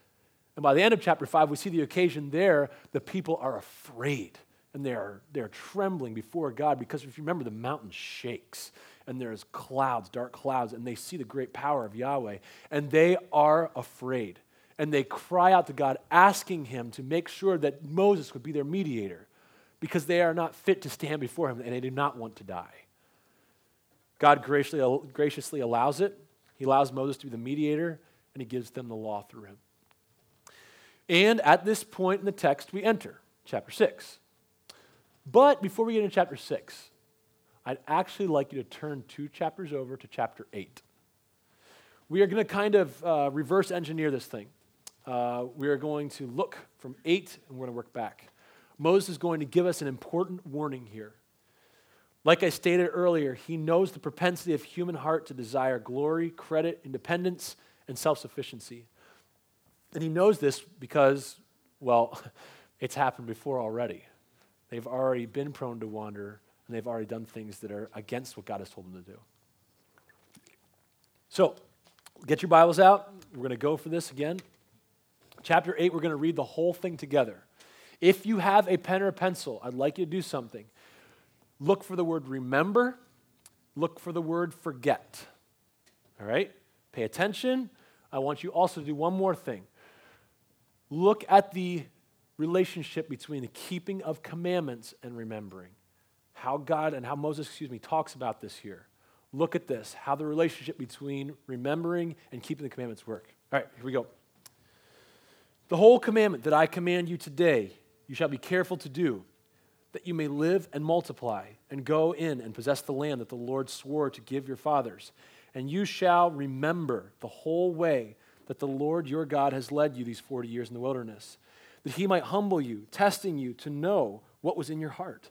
And 0.56 0.62
by 0.62 0.74
the 0.74 0.82
end 0.82 0.94
of 0.94 1.00
chapter 1.00 1.26
5, 1.26 1.50
we 1.50 1.56
see 1.56 1.70
the 1.70 1.82
occasion 1.82 2.30
there, 2.30 2.70
the 2.92 3.00
people 3.00 3.38
are 3.40 3.56
afraid 3.56 4.38
and 4.74 4.84
they're, 4.84 5.20
they're 5.32 5.48
trembling 5.48 6.14
before 6.14 6.50
God 6.50 6.78
because 6.78 7.04
if 7.04 7.18
you 7.18 7.22
remember, 7.22 7.44
the 7.44 7.50
mountain 7.50 7.90
shakes 7.90 8.72
and 9.12 9.20
there's 9.20 9.44
clouds, 9.52 10.08
dark 10.08 10.32
clouds, 10.32 10.72
and 10.72 10.86
they 10.86 10.94
see 10.94 11.18
the 11.18 11.24
great 11.24 11.52
power 11.52 11.84
of 11.84 11.94
Yahweh, 11.94 12.38
and 12.70 12.90
they 12.90 13.18
are 13.30 13.70
afraid. 13.76 14.38
And 14.78 14.90
they 14.90 15.04
cry 15.04 15.52
out 15.52 15.66
to 15.66 15.74
God, 15.74 15.98
asking 16.10 16.64
Him 16.64 16.90
to 16.92 17.02
make 17.02 17.28
sure 17.28 17.58
that 17.58 17.84
Moses 17.84 18.32
would 18.32 18.42
be 18.42 18.52
their 18.52 18.64
mediator 18.64 19.26
because 19.80 20.06
they 20.06 20.22
are 20.22 20.32
not 20.32 20.54
fit 20.54 20.80
to 20.82 20.88
stand 20.88 21.20
before 21.20 21.50
Him 21.50 21.60
and 21.60 21.74
they 21.74 21.80
do 21.80 21.90
not 21.90 22.16
want 22.16 22.36
to 22.36 22.44
die. 22.44 22.72
God 24.18 24.42
graciously, 24.42 25.10
graciously 25.12 25.60
allows 25.60 26.00
it. 26.00 26.18
He 26.56 26.64
allows 26.64 26.90
Moses 26.90 27.18
to 27.18 27.26
be 27.26 27.30
the 27.30 27.36
mediator, 27.36 28.00
and 28.32 28.40
He 28.40 28.46
gives 28.46 28.70
them 28.70 28.88
the 28.88 28.96
law 28.96 29.26
through 29.28 29.44
him. 29.44 29.58
And 31.06 31.38
at 31.42 31.66
this 31.66 31.84
point 31.84 32.20
in 32.20 32.24
the 32.24 32.32
text, 32.32 32.72
we 32.72 32.82
enter 32.82 33.20
chapter 33.44 33.70
6. 33.70 34.20
But 35.30 35.60
before 35.60 35.84
we 35.84 35.92
get 35.92 36.02
into 36.02 36.14
chapter 36.14 36.36
6, 36.36 36.88
I'd 37.64 37.78
actually 37.86 38.26
like 38.26 38.52
you 38.52 38.62
to 38.62 38.68
turn 38.68 39.04
two 39.08 39.28
chapters 39.28 39.72
over 39.72 39.96
to 39.96 40.06
chapter 40.08 40.46
8. 40.52 40.82
We 42.08 42.20
are 42.20 42.26
going 42.26 42.44
to 42.44 42.44
kind 42.44 42.74
of 42.74 43.04
uh, 43.04 43.30
reverse 43.32 43.70
engineer 43.70 44.10
this 44.10 44.26
thing. 44.26 44.48
Uh, 45.06 45.44
we 45.56 45.68
are 45.68 45.76
going 45.76 46.08
to 46.10 46.26
look 46.26 46.58
from 46.78 46.96
8 47.04 47.38
and 47.48 47.56
we're 47.56 47.66
going 47.66 47.74
to 47.74 47.76
work 47.76 47.92
back. 47.92 48.30
Moses 48.78 49.10
is 49.10 49.18
going 49.18 49.40
to 49.40 49.46
give 49.46 49.66
us 49.66 49.80
an 49.80 49.88
important 49.88 50.46
warning 50.46 50.86
here. 50.86 51.14
Like 52.24 52.42
I 52.42 52.50
stated 52.50 52.88
earlier, 52.92 53.34
he 53.34 53.56
knows 53.56 53.92
the 53.92 53.98
propensity 53.98 54.54
of 54.54 54.62
human 54.62 54.94
heart 54.94 55.26
to 55.26 55.34
desire 55.34 55.78
glory, 55.78 56.30
credit, 56.30 56.80
independence, 56.84 57.56
and 57.88 57.98
self 57.98 58.18
sufficiency. 58.18 58.86
And 59.94 60.02
he 60.02 60.08
knows 60.08 60.38
this 60.38 60.60
because, 60.60 61.36
well, 61.80 62.20
it's 62.80 62.94
happened 62.94 63.26
before 63.26 63.60
already. 63.60 64.04
They've 64.70 64.86
already 64.86 65.26
been 65.26 65.52
prone 65.52 65.80
to 65.80 65.86
wander, 65.86 66.40
and 66.66 66.76
they've 66.76 66.86
already 66.86 67.06
done 67.06 67.24
things 67.24 67.58
that 67.60 67.70
are 67.70 67.90
against 67.94 68.36
what 68.36 68.46
God 68.46 68.60
has 68.60 68.70
told 68.70 68.92
them 68.92 69.02
to 69.02 69.10
do. 69.10 69.18
So, 71.28 71.56
get 72.26 72.42
your 72.42 72.48
Bibles 72.48 72.78
out. 72.78 73.12
We're 73.32 73.38
going 73.38 73.50
to 73.50 73.56
go 73.56 73.76
for 73.76 73.88
this 73.88 74.10
again. 74.10 74.38
Chapter 75.42 75.74
8, 75.76 75.92
we're 75.92 76.00
going 76.00 76.10
to 76.10 76.16
read 76.16 76.36
the 76.36 76.44
whole 76.44 76.72
thing 76.72 76.96
together. 76.96 77.42
If 78.00 78.26
you 78.26 78.38
have 78.38 78.68
a 78.68 78.76
pen 78.76 79.02
or 79.02 79.08
a 79.08 79.12
pencil, 79.12 79.60
I'd 79.62 79.74
like 79.74 79.98
you 79.98 80.04
to 80.04 80.10
do 80.10 80.22
something. 80.22 80.66
Look 81.58 81.84
for 81.84 81.96
the 81.96 82.04
word 82.04 82.28
remember, 82.28 82.98
look 83.76 83.98
for 83.98 84.12
the 84.12 84.22
word 84.22 84.52
forget. 84.52 85.26
All 86.20 86.26
right? 86.26 86.52
Pay 86.92 87.04
attention. 87.04 87.70
I 88.12 88.18
want 88.18 88.42
you 88.42 88.50
also 88.50 88.80
to 88.80 88.86
do 88.86 88.94
one 88.94 89.14
more 89.14 89.34
thing. 89.34 89.62
Look 90.90 91.24
at 91.28 91.52
the 91.52 91.84
relationship 92.36 93.08
between 93.08 93.42
the 93.42 93.48
keeping 93.48 94.02
of 94.02 94.22
commandments 94.22 94.94
and 95.02 95.16
remembering. 95.16 95.70
How 96.42 96.56
God 96.56 96.92
and 96.92 97.06
how 97.06 97.14
Moses, 97.14 97.46
excuse 97.46 97.70
me, 97.70 97.78
talks 97.78 98.16
about 98.16 98.40
this 98.40 98.56
here. 98.56 98.88
Look 99.32 99.54
at 99.54 99.68
this, 99.68 99.94
how 99.94 100.16
the 100.16 100.26
relationship 100.26 100.76
between 100.76 101.34
remembering 101.46 102.16
and 102.32 102.42
keeping 102.42 102.64
the 102.64 102.68
commandments 102.68 103.06
work. 103.06 103.32
All 103.52 103.60
right, 103.60 103.68
here 103.76 103.84
we 103.84 103.92
go. 103.92 104.08
The 105.68 105.76
whole 105.76 106.00
commandment 106.00 106.42
that 106.42 106.52
I 106.52 106.66
command 106.66 107.08
you 107.08 107.16
today, 107.16 107.70
you 108.08 108.16
shall 108.16 108.26
be 108.26 108.38
careful 108.38 108.76
to 108.78 108.88
do, 108.88 109.22
that 109.92 110.04
you 110.04 110.14
may 110.14 110.26
live 110.26 110.66
and 110.72 110.84
multiply, 110.84 111.46
and 111.70 111.84
go 111.84 112.10
in 112.10 112.40
and 112.40 112.52
possess 112.52 112.80
the 112.80 112.92
land 112.92 113.20
that 113.20 113.28
the 113.28 113.36
Lord 113.36 113.70
swore 113.70 114.10
to 114.10 114.20
give 114.20 114.48
your 114.48 114.56
fathers. 114.56 115.12
And 115.54 115.70
you 115.70 115.84
shall 115.84 116.32
remember 116.32 117.12
the 117.20 117.28
whole 117.28 117.72
way 117.72 118.16
that 118.46 118.58
the 118.58 118.66
Lord 118.66 119.06
your 119.06 119.26
God 119.26 119.52
has 119.52 119.70
led 119.70 119.94
you 119.94 120.04
these 120.04 120.18
40 120.18 120.48
years 120.48 120.66
in 120.66 120.74
the 120.74 120.80
wilderness, 120.80 121.38
that 121.84 121.92
he 121.92 122.08
might 122.08 122.24
humble 122.24 122.60
you, 122.60 122.88
testing 122.90 123.38
you 123.38 123.52
to 123.54 123.70
know 123.70 124.22
what 124.40 124.56
was 124.56 124.70
in 124.70 124.80
your 124.80 124.90
heart, 124.90 125.30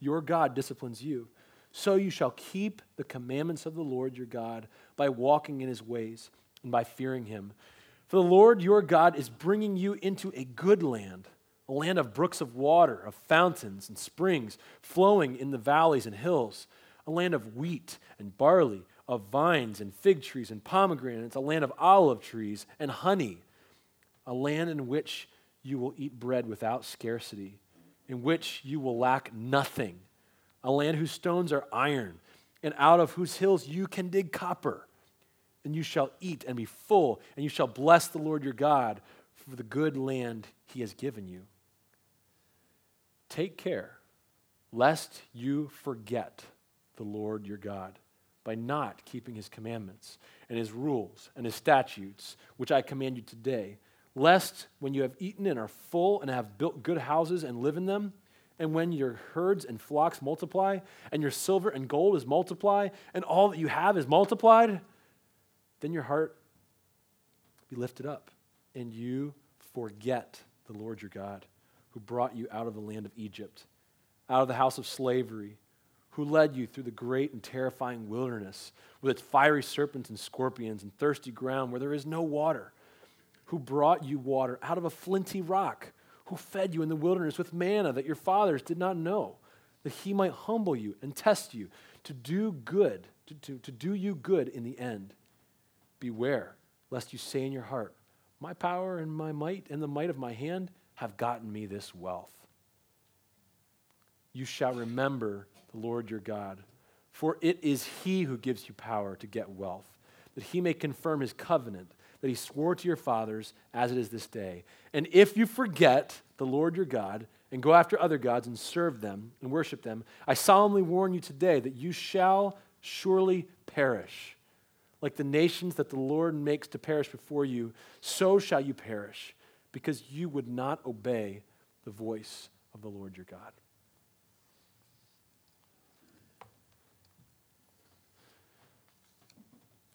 your 0.00 0.20
God 0.20 0.54
disciplines 0.54 1.02
you. 1.02 1.28
So 1.72 1.96
you 1.96 2.10
shall 2.10 2.30
keep 2.32 2.82
the 2.96 3.04
commandments 3.04 3.66
of 3.66 3.74
the 3.74 3.82
Lord 3.82 4.16
your 4.16 4.26
God 4.26 4.68
by 4.96 5.08
walking 5.08 5.60
in 5.60 5.68
his 5.68 5.82
ways 5.82 6.30
and 6.62 6.72
by 6.72 6.84
fearing 6.84 7.26
him. 7.26 7.52
For 8.06 8.16
the 8.16 8.28
Lord 8.28 8.62
your 8.62 8.82
God 8.82 9.16
is 9.16 9.28
bringing 9.28 9.76
you 9.76 9.98
into 10.00 10.32
a 10.34 10.44
good 10.44 10.82
land, 10.82 11.28
a 11.68 11.72
land 11.72 11.98
of 11.98 12.14
brooks 12.14 12.40
of 12.40 12.56
water, 12.56 12.96
of 12.96 13.14
fountains 13.14 13.88
and 13.88 13.98
springs 13.98 14.56
flowing 14.80 15.36
in 15.36 15.50
the 15.50 15.58
valleys 15.58 16.06
and 16.06 16.16
hills, 16.16 16.66
a 17.06 17.10
land 17.10 17.34
of 17.34 17.56
wheat 17.56 17.98
and 18.18 18.36
barley 18.36 18.84
of 19.08 19.22
vines 19.32 19.80
and 19.80 19.94
fig 19.94 20.22
trees 20.22 20.50
and 20.50 20.62
pomegranates, 20.62 21.34
a 21.34 21.40
land 21.40 21.64
of 21.64 21.72
olive 21.78 22.20
trees 22.20 22.66
and 22.78 22.90
honey, 22.90 23.38
a 24.26 24.34
land 24.34 24.68
in 24.68 24.86
which 24.86 25.28
you 25.62 25.78
will 25.78 25.94
eat 25.96 26.18
bread 26.18 26.46
without 26.46 26.84
scarcity, 26.84 27.58
in 28.08 28.22
which 28.22 28.60
you 28.64 28.80
will 28.80 28.98
lack 28.98 29.32
nothing, 29.34 29.98
a 30.64 30.70
land 30.70 30.96
whose 30.96 31.12
stones 31.12 31.52
are 31.52 31.66
iron, 31.72 32.18
and 32.62 32.74
out 32.78 33.00
of 33.00 33.12
whose 33.12 33.36
hills 33.36 33.68
you 33.68 33.86
can 33.86 34.08
dig 34.08 34.32
copper. 34.32 34.86
And 35.64 35.76
you 35.76 35.82
shall 35.82 36.10
eat 36.20 36.44
and 36.48 36.56
be 36.56 36.64
full, 36.64 37.20
and 37.36 37.44
you 37.44 37.50
shall 37.50 37.66
bless 37.66 38.08
the 38.08 38.18
Lord 38.18 38.42
your 38.42 38.54
God 38.54 39.00
for 39.34 39.54
the 39.54 39.62
good 39.62 39.96
land 39.96 40.46
he 40.66 40.80
has 40.80 40.94
given 40.94 41.28
you. 41.28 41.42
Take 43.28 43.58
care 43.58 43.98
lest 44.72 45.22
you 45.32 45.68
forget 45.82 46.44
the 46.96 47.02
Lord 47.02 47.46
your 47.46 47.56
God 47.58 47.98
by 48.44 48.54
not 48.54 49.04
keeping 49.04 49.34
his 49.34 49.48
commandments 49.48 50.18
and 50.48 50.58
his 50.58 50.72
rules 50.72 51.30
and 51.36 51.44
his 51.44 51.54
statutes, 51.54 52.36
which 52.56 52.72
I 52.72 52.82
command 52.82 53.16
you 53.16 53.22
today, 53.22 53.78
lest 54.18 54.66
when 54.78 54.94
you 54.94 55.02
have 55.02 55.14
eaten 55.18 55.46
and 55.46 55.58
are 55.58 55.68
full 55.68 56.20
and 56.20 56.30
have 56.30 56.58
built 56.58 56.82
good 56.82 56.98
houses 56.98 57.44
and 57.44 57.58
live 57.58 57.76
in 57.76 57.86
them, 57.86 58.12
and 58.58 58.74
when 58.74 58.92
your 58.92 59.20
herds 59.34 59.64
and 59.64 59.80
flocks 59.80 60.20
multiply, 60.20 60.78
and 61.12 61.22
your 61.22 61.30
silver 61.30 61.68
and 61.68 61.88
gold 61.88 62.16
is 62.16 62.26
multiplied, 62.26 62.90
and 63.14 63.24
all 63.24 63.48
that 63.48 63.58
you 63.58 63.68
have 63.68 63.96
is 63.96 64.06
multiplied, 64.06 64.80
then 65.80 65.92
your 65.92 66.02
heart 66.02 66.36
be 67.70 67.76
lifted 67.76 68.06
up, 68.06 68.30
and 68.74 68.92
you 68.92 69.32
forget 69.74 70.42
the 70.66 70.72
Lord 70.72 71.00
your 71.00 71.10
God, 71.10 71.46
who 71.90 72.00
brought 72.00 72.36
you 72.36 72.48
out 72.50 72.66
of 72.66 72.74
the 72.74 72.80
land 72.80 73.06
of 73.06 73.12
Egypt, 73.16 73.66
out 74.28 74.42
of 74.42 74.48
the 74.48 74.54
house 74.54 74.78
of 74.78 74.86
slavery 74.86 75.58
who 76.18 76.24
led 76.24 76.56
you 76.56 76.66
through 76.66 76.82
the 76.82 76.90
great 76.90 77.32
and 77.32 77.44
terrifying 77.44 78.08
wilderness 78.08 78.72
with 79.00 79.12
its 79.12 79.22
fiery 79.22 79.62
serpents 79.62 80.08
and 80.08 80.18
scorpions 80.18 80.82
and 80.82 80.92
thirsty 80.98 81.30
ground 81.30 81.70
where 81.70 81.78
there 81.78 81.94
is 81.94 82.04
no 82.04 82.22
water, 82.22 82.72
who 83.48 83.58
brought 83.58 84.04
you 84.04 84.18
water 84.18 84.58
out 84.62 84.78
of 84.78 84.84
a 84.84 84.90
flinty 84.90 85.40
rock, 85.40 85.92
who 86.26 86.36
fed 86.36 86.74
you 86.74 86.82
in 86.82 86.88
the 86.88 86.96
wilderness 86.96 87.38
with 87.38 87.54
manna 87.54 87.92
that 87.92 88.04
your 88.04 88.14
fathers 88.14 88.60
did 88.60 88.78
not 88.78 88.96
know, 88.96 89.36
that 89.82 89.92
he 89.92 90.12
might 90.12 90.32
humble 90.32 90.76
you 90.76 90.94
and 91.00 91.16
test 91.16 91.54
you 91.54 91.68
to 92.04 92.12
do 92.12 92.52
good, 92.52 93.06
to, 93.26 93.34
to, 93.34 93.58
to 93.58 93.72
do 93.72 93.94
you 93.94 94.14
good 94.14 94.48
in 94.48 94.64
the 94.64 94.78
end. 94.78 95.14
Beware 95.98 96.56
lest 96.90 97.12
you 97.12 97.18
say 97.18 97.44
in 97.44 97.52
your 97.52 97.62
heart, 97.62 97.94
My 98.38 98.52
power 98.52 98.98
and 98.98 99.10
my 99.10 99.32
might 99.32 99.66
and 99.70 99.82
the 99.82 99.88
might 99.88 100.10
of 100.10 100.18
my 100.18 100.32
hand 100.32 100.70
have 100.96 101.16
gotten 101.16 101.50
me 101.50 101.64
this 101.64 101.94
wealth. 101.94 102.32
You 104.34 104.44
shall 104.44 104.74
remember 104.74 105.48
the 105.72 105.78
Lord 105.78 106.10
your 106.10 106.20
God. 106.20 106.58
For 107.12 107.38
it 107.40 107.58
is 107.62 107.84
he 108.04 108.24
who 108.24 108.36
gives 108.36 108.68
you 108.68 108.74
power 108.74 109.16
to 109.16 109.26
get 109.26 109.48
wealth, 109.50 109.86
that 110.34 110.44
he 110.44 110.60
may 110.60 110.74
confirm 110.74 111.20
his 111.20 111.32
covenant 111.32 111.92
that 112.20 112.28
he 112.28 112.34
swore 112.34 112.74
to 112.74 112.86
your 112.86 112.96
fathers 112.96 113.54
as 113.72 113.92
it 113.92 113.98
is 113.98 114.08
this 114.08 114.26
day. 114.26 114.64
And 114.92 115.08
if 115.12 115.36
you 115.36 115.46
forget 115.46 116.20
the 116.36 116.46
Lord 116.46 116.76
your 116.76 116.84
God 116.84 117.26
and 117.52 117.62
go 117.62 117.74
after 117.74 118.00
other 118.00 118.18
gods 118.18 118.46
and 118.46 118.58
serve 118.58 119.00
them 119.00 119.32
and 119.40 119.50
worship 119.50 119.82
them, 119.82 120.04
I 120.26 120.34
solemnly 120.34 120.82
warn 120.82 121.14
you 121.14 121.20
today 121.20 121.60
that 121.60 121.76
you 121.76 121.92
shall 121.92 122.58
surely 122.80 123.46
perish. 123.66 124.36
Like 125.00 125.16
the 125.16 125.24
nations 125.24 125.76
that 125.76 125.90
the 125.90 125.98
Lord 125.98 126.34
makes 126.34 126.66
to 126.68 126.78
perish 126.78 127.08
before 127.08 127.44
you, 127.44 127.72
so 128.00 128.38
shall 128.38 128.60
you 128.60 128.74
perish, 128.74 129.34
because 129.70 130.02
you 130.10 130.28
would 130.28 130.48
not 130.48 130.84
obey 130.84 131.42
the 131.84 131.90
voice 131.92 132.48
of 132.74 132.82
the 132.82 132.88
Lord 132.88 133.16
your 133.16 133.26
God. 133.30 133.52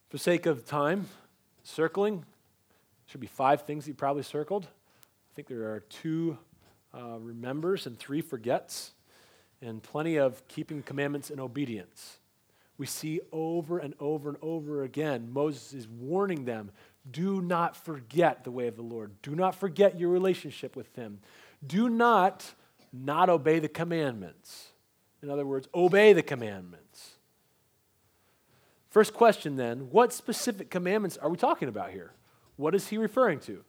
For 0.10 0.18
sake 0.18 0.46
of 0.46 0.66
time, 0.66 1.08
circling, 1.64 2.26
should 3.06 3.22
be 3.22 3.28
five 3.28 3.64
things 3.64 3.88
you 3.88 3.94
probably 3.94 4.24
circled. 4.24 4.66
I 4.66 5.36
think 5.36 5.48
there 5.48 5.72
are 5.72 5.82
two 5.90 6.38
uh, 6.94 7.18
remembers 7.20 7.86
and 7.88 7.98
three 7.98 8.22
forgets, 8.22 8.92
and 9.62 9.82
plenty 9.82 10.18
of 10.18 10.48
keeping 10.48 10.84
commandments 10.84 11.30
and 11.30 11.40
obedience. 11.40 12.18
We 12.78 12.86
see 12.86 13.22
over 13.32 13.78
and 13.78 13.94
over 14.00 14.30
and 14.30 14.38
over 14.42 14.84
again, 14.84 15.30
Moses 15.32 15.74
is 15.74 15.88
warning 15.88 16.46
them 16.46 16.72
do 17.10 17.42
not 17.42 17.76
forget 17.76 18.44
the 18.44 18.52
way 18.52 18.68
of 18.68 18.76
the 18.76 18.82
Lord. 18.82 19.22
Do 19.22 19.36
not 19.36 19.56
forget 19.56 20.00
your 20.00 20.10
relationship 20.10 20.76
with 20.76 20.96
Him. 20.96 21.20
Do 21.66 21.90
not 21.90 22.54
not 22.94 23.28
obey 23.30 23.60
the 23.60 23.68
commandments. 23.68 24.68
In 25.22 25.30
other 25.30 25.46
words, 25.46 25.68
obey 25.74 26.14
the 26.14 26.22
commandments. 26.22 27.13
First 28.94 29.16
question 29.16 29.56
then 29.56 29.90
what 29.90 30.14
specific 30.14 30.70
commandments 30.70 31.18
are 31.18 31.28
we 31.28 31.36
talking 31.36 31.68
about 31.68 31.90
here? 31.90 32.12
What 32.58 32.76
is 32.76 32.90
he 32.90 33.00
referring 33.00 33.40
to? 33.40 33.64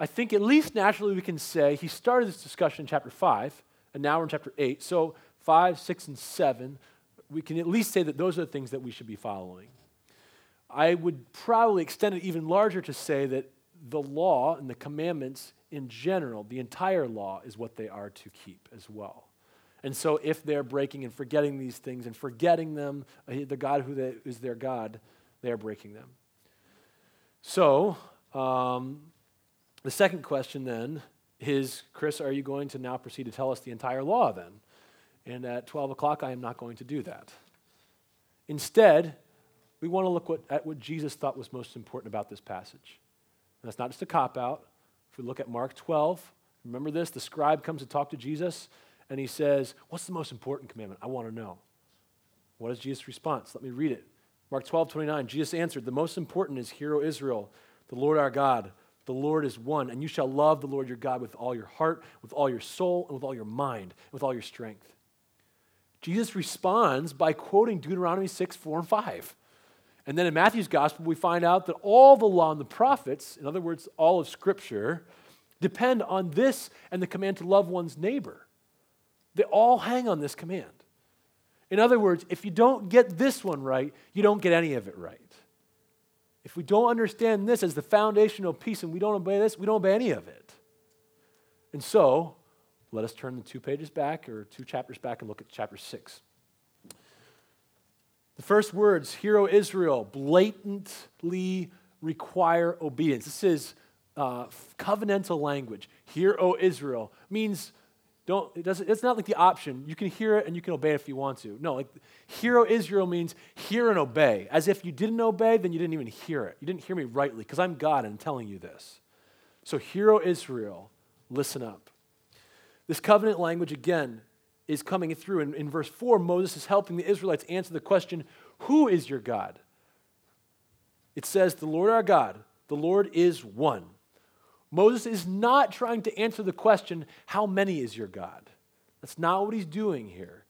I 0.00 0.06
think 0.06 0.32
at 0.32 0.40
least 0.40 0.74
naturally 0.74 1.14
we 1.14 1.20
can 1.20 1.36
say 1.36 1.76
he 1.76 1.86
started 1.86 2.30
this 2.30 2.42
discussion 2.42 2.84
in 2.84 2.86
chapter 2.86 3.10
5, 3.10 3.62
and 3.92 4.02
now 4.02 4.16
we're 4.16 4.22
in 4.22 4.30
chapter 4.30 4.54
8. 4.56 4.82
So 4.82 5.16
5, 5.40 5.78
6, 5.78 6.08
and 6.08 6.18
7, 6.18 6.78
we 7.28 7.42
can 7.42 7.58
at 7.58 7.68
least 7.68 7.90
say 7.90 8.02
that 8.02 8.16
those 8.16 8.38
are 8.38 8.46
the 8.46 8.50
things 8.50 8.70
that 8.70 8.80
we 8.80 8.90
should 8.90 9.06
be 9.06 9.16
following. 9.16 9.68
I 10.70 10.94
would 10.94 11.30
probably 11.34 11.82
extend 11.82 12.14
it 12.14 12.22
even 12.22 12.48
larger 12.48 12.80
to 12.80 12.94
say 12.94 13.26
that 13.26 13.50
the 13.86 14.00
law 14.00 14.56
and 14.56 14.70
the 14.70 14.74
commandments 14.74 15.52
in 15.70 15.88
general, 15.88 16.46
the 16.48 16.58
entire 16.58 17.06
law, 17.06 17.42
is 17.44 17.58
what 17.58 17.76
they 17.76 17.90
are 17.90 18.08
to 18.08 18.30
keep 18.30 18.66
as 18.74 18.88
well. 18.88 19.24
And 19.84 19.96
so, 19.96 20.20
if 20.22 20.44
they're 20.44 20.62
breaking 20.62 21.04
and 21.04 21.12
forgetting 21.12 21.58
these 21.58 21.78
things 21.78 22.06
and 22.06 22.16
forgetting 22.16 22.74
them, 22.74 23.04
uh, 23.28 23.34
the 23.46 23.56
God 23.56 23.82
who 23.82 23.94
they, 23.94 24.14
is 24.24 24.38
their 24.38 24.54
God, 24.54 25.00
they 25.42 25.50
are 25.50 25.56
breaking 25.56 25.94
them. 25.94 26.08
So, 27.42 27.96
um, 28.32 29.00
the 29.82 29.90
second 29.90 30.22
question 30.22 30.64
then 30.64 31.02
is 31.40 31.82
Chris, 31.92 32.20
are 32.20 32.30
you 32.30 32.42
going 32.42 32.68
to 32.68 32.78
now 32.78 32.96
proceed 32.96 33.24
to 33.24 33.32
tell 33.32 33.50
us 33.50 33.60
the 33.60 33.72
entire 33.72 34.04
law 34.04 34.32
then? 34.32 34.60
And 35.26 35.44
at 35.44 35.66
12 35.66 35.90
o'clock, 35.90 36.22
I 36.22 36.30
am 36.30 36.40
not 36.40 36.56
going 36.56 36.76
to 36.76 36.84
do 36.84 37.02
that. 37.02 37.32
Instead, 38.48 39.16
we 39.80 39.88
want 39.88 40.04
to 40.04 40.08
look 40.08 40.28
what, 40.28 40.40
at 40.48 40.64
what 40.64 40.78
Jesus 40.78 41.14
thought 41.14 41.36
was 41.36 41.52
most 41.52 41.74
important 41.74 42.12
about 42.12 42.30
this 42.30 42.40
passage. 42.40 43.00
And 43.62 43.68
that's 43.68 43.78
not 43.78 43.90
just 43.90 44.02
a 44.02 44.06
cop 44.06 44.38
out. 44.38 44.66
If 45.12 45.18
we 45.18 45.24
look 45.24 45.40
at 45.40 45.48
Mark 45.48 45.74
12, 45.74 46.32
remember 46.64 46.90
this 46.90 47.10
the 47.10 47.20
scribe 47.20 47.62
comes 47.64 47.82
to 47.82 47.86
talk 47.86 48.10
to 48.10 48.16
Jesus 48.16 48.68
and 49.12 49.20
he 49.20 49.26
says, 49.26 49.74
What's 49.90 50.06
the 50.06 50.12
most 50.12 50.32
important 50.32 50.70
commandment? 50.70 50.98
I 51.02 51.06
want 51.06 51.28
to 51.28 51.34
know. 51.34 51.58
What 52.56 52.72
is 52.72 52.78
Jesus' 52.78 53.06
response? 53.06 53.54
Let 53.54 53.62
me 53.62 53.68
read 53.68 53.92
it. 53.92 54.06
Mark 54.50 54.64
12, 54.64 54.90
29. 54.90 55.26
Jesus 55.26 55.52
answered, 55.52 55.84
The 55.84 55.92
most 55.92 56.16
important 56.16 56.58
is, 56.58 56.70
Hear, 56.70 56.94
O 56.94 57.02
Israel, 57.02 57.50
the 57.88 57.94
Lord 57.94 58.16
our 58.16 58.30
God, 58.30 58.72
the 59.04 59.12
Lord 59.12 59.44
is 59.44 59.58
one, 59.58 59.90
and 59.90 60.00
you 60.00 60.08
shall 60.08 60.26
love 60.26 60.62
the 60.62 60.66
Lord 60.66 60.88
your 60.88 60.96
God 60.96 61.20
with 61.20 61.34
all 61.34 61.54
your 61.54 61.66
heart, 61.66 62.02
with 62.22 62.32
all 62.32 62.48
your 62.48 62.58
soul, 62.58 63.04
and 63.06 63.14
with 63.14 63.22
all 63.22 63.34
your 63.34 63.44
mind, 63.44 63.92
and 63.92 64.12
with 64.12 64.22
all 64.22 64.32
your 64.32 64.40
strength. 64.40 64.94
Jesus 66.00 66.34
responds 66.34 67.12
by 67.12 67.34
quoting 67.34 67.80
Deuteronomy 67.80 68.28
6, 68.28 68.56
4, 68.56 68.78
and 68.78 68.88
5. 68.88 69.36
And 70.06 70.16
then 70.16 70.24
in 70.24 70.32
Matthew's 70.32 70.68
gospel, 70.68 71.04
we 71.04 71.16
find 71.16 71.44
out 71.44 71.66
that 71.66 71.76
all 71.82 72.16
the 72.16 72.24
law 72.24 72.50
and 72.50 72.58
the 72.58 72.64
prophets, 72.64 73.36
in 73.36 73.46
other 73.46 73.60
words, 73.60 73.90
all 73.98 74.20
of 74.20 74.26
Scripture, 74.26 75.04
depend 75.60 76.02
on 76.02 76.30
this 76.30 76.70
and 76.90 77.02
the 77.02 77.06
command 77.06 77.36
to 77.36 77.46
love 77.46 77.68
one's 77.68 77.98
neighbor. 77.98 78.46
They 79.34 79.44
all 79.44 79.78
hang 79.78 80.08
on 80.08 80.20
this 80.20 80.34
command. 80.34 80.66
In 81.70 81.80
other 81.80 81.98
words, 81.98 82.26
if 82.28 82.44
you 82.44 82.50
don't 82.50 82.88
get 82.88 83.16
this 83.16 83.42
one 83.42 83.62
right, 83.62 83.94
you 84.12 84.22
don't 84.22 84.42
get 84.42 84.52
any 84.52 84.74
of 84.74 84.88
it 84.88 84.98
right. 84.98 85.18
If 86.44 86.56
we 86.56 86.62
don't 86.62 86.90
understand 86.90 87.48
this 87.48 87.62
as 87.62 87.74
the 87.74 87.82
foundational 87.82 88.52
piece 88.52 88.82
and 88.82 88.92
we 88.92 88.98
don't 88.98 89.14
obey 89.14 89.38
this, 89.38 89.58
we 89.58 89.64
don't 89.64 89.76
obey 89.76 89.94
any 89.94 90.10
of 90.10 90.28
it. 90.28 90.52
And 91.72 91.82
so, 91.82 92.34
let 92.90 93.04
us 93.04 93.14
turn 93.14 93.36
the 93.36 93.42
two 93.42 93.60
pages 93.60 93.88
back 93.88 94.28
or 94.28 94.44
two 94.44 94.64
chapters 94.64 94.98
back 94.98 95.22
and 95.22 95.28
look 95.28 95.40
at 95.40 95.48
chapter 95.48 95.78
6. 95.78 96.20
The 98.36 98.42
first 98.42 98.74
words, 98.74 99.14
Hear, 99.14 99.38
O 99.38 99.46
Israel, 99.46 100.04
blatantly 100.04 101.70
require 102.02 102.76
obedience. 102.82 103.24
This 103.24 103.44
is 103.44 103.74
uh, 104.16 104.46
covenantal 104.78 105.40
language. 105.40 105.88
Hear, 106.04 106.36
O 106.38 106.56
Israel, 106.60 107.12
means 107.30 107.72
don't, 108.24 108.56
it 108.56 108.62
doesn't, 108.62 108.88
it's 108.88 109.02
not 109.02 109.16
like 109.16 109.26
the 109.26 109.34
option. 109.34 109.84
You 109.86 109.96
can 109.96 110.06
hear 110.06 110.38
it 110.38 110.46
and 110.46 110.54
you 110.54 110.62
can 110.62 110.74
obey 110.74 110.92
if 110.92 111.08
you 111.08 111.16
want 111.16 111.38
to. 111.38 111.58
No, 111.60 111.74
like 111.74 111.88
hear, 112.26 112.58
O 112.58 112.64
Israel 112.64 113.06
means 113.06 113.34
hear 113.54 113.90
and 113.90 113.98
obey. 113.98 114.46
As 114.50 114.68
if 114.68 114.84
you 114.84 114.92
didn't 114.92 115.20
obey, 115.20 115.56
then 115.56 115.72
you 115.72 115.78
didn't 115.78 115.94
even 115.94 116.06
hear 116.06 116.44
it. 116.44 116.56
You 116.60 116.66
didn't 116.66 116.84
hear 116.84 116.94
me 116.94 117.04
rightly 117.04 117.38
because 117.38 117.58
I'm 117.58 117.74
God 117.74 118.04
and 118.04 118.12
I'm 118.12 118.18
telling 118.18 118.46
you 118.46 118.58
this. 118.58 119.00
So, 119.64 119.78
hear, 119.78 120.12
O 120.12 120.20
Israel, 120.22 120.90
listen 121.30 121.62
up. 121.62 121.90
This 122.86 123.00
covenant 123.00 123.40
language, 123.40 123.72
again, 123.72 124.22
is 124.68 124.82
coming 124.82 125.14
through. 125.14 125.40
In, 125.40 125.54
in 125.54 125.70
verse 125.70 125.88
4, 125.88 126.18
Moses 126.18 126.56
is 126.58 126.66
helping 126.66 126.96
the 126.96 127.08
Israelites 127.08 127.44
answer 127.48 127.72
the 127.72 127.80
question 127.80 128.24
Who 128.60 128.86
is 128.86 129.10
your 129.10 129.20
God? 129.20 129.58
It 131.16 131.26
says, 131.26 131.56
The 131.56 131.66
Lord 131.66 131.90
our 131.90 132.02
God, 132.02 132.38
the 132.68 132.76
Lord 132.76 133.10
is 133.12 133.44
one. 133.44 133.84
Moses 134.72 135.06
is 135.06 135.26
not 135.26 135.70
trying 135.70 136.02
to 136.02 136.18
answer 136.18 136.42
the 136.42 136.52
question, 136.52 137.04
How 137.26 137.46
many 137.46 137.80
is 137.80 137.96
your 137.96 138.08
God? 138.08 138.50
That's 139.00 139.18
not 139.18 139.44
what 139.44 139.54
he's 139.54 139.66
doing 139.66 140.08
here. 140.08 140.44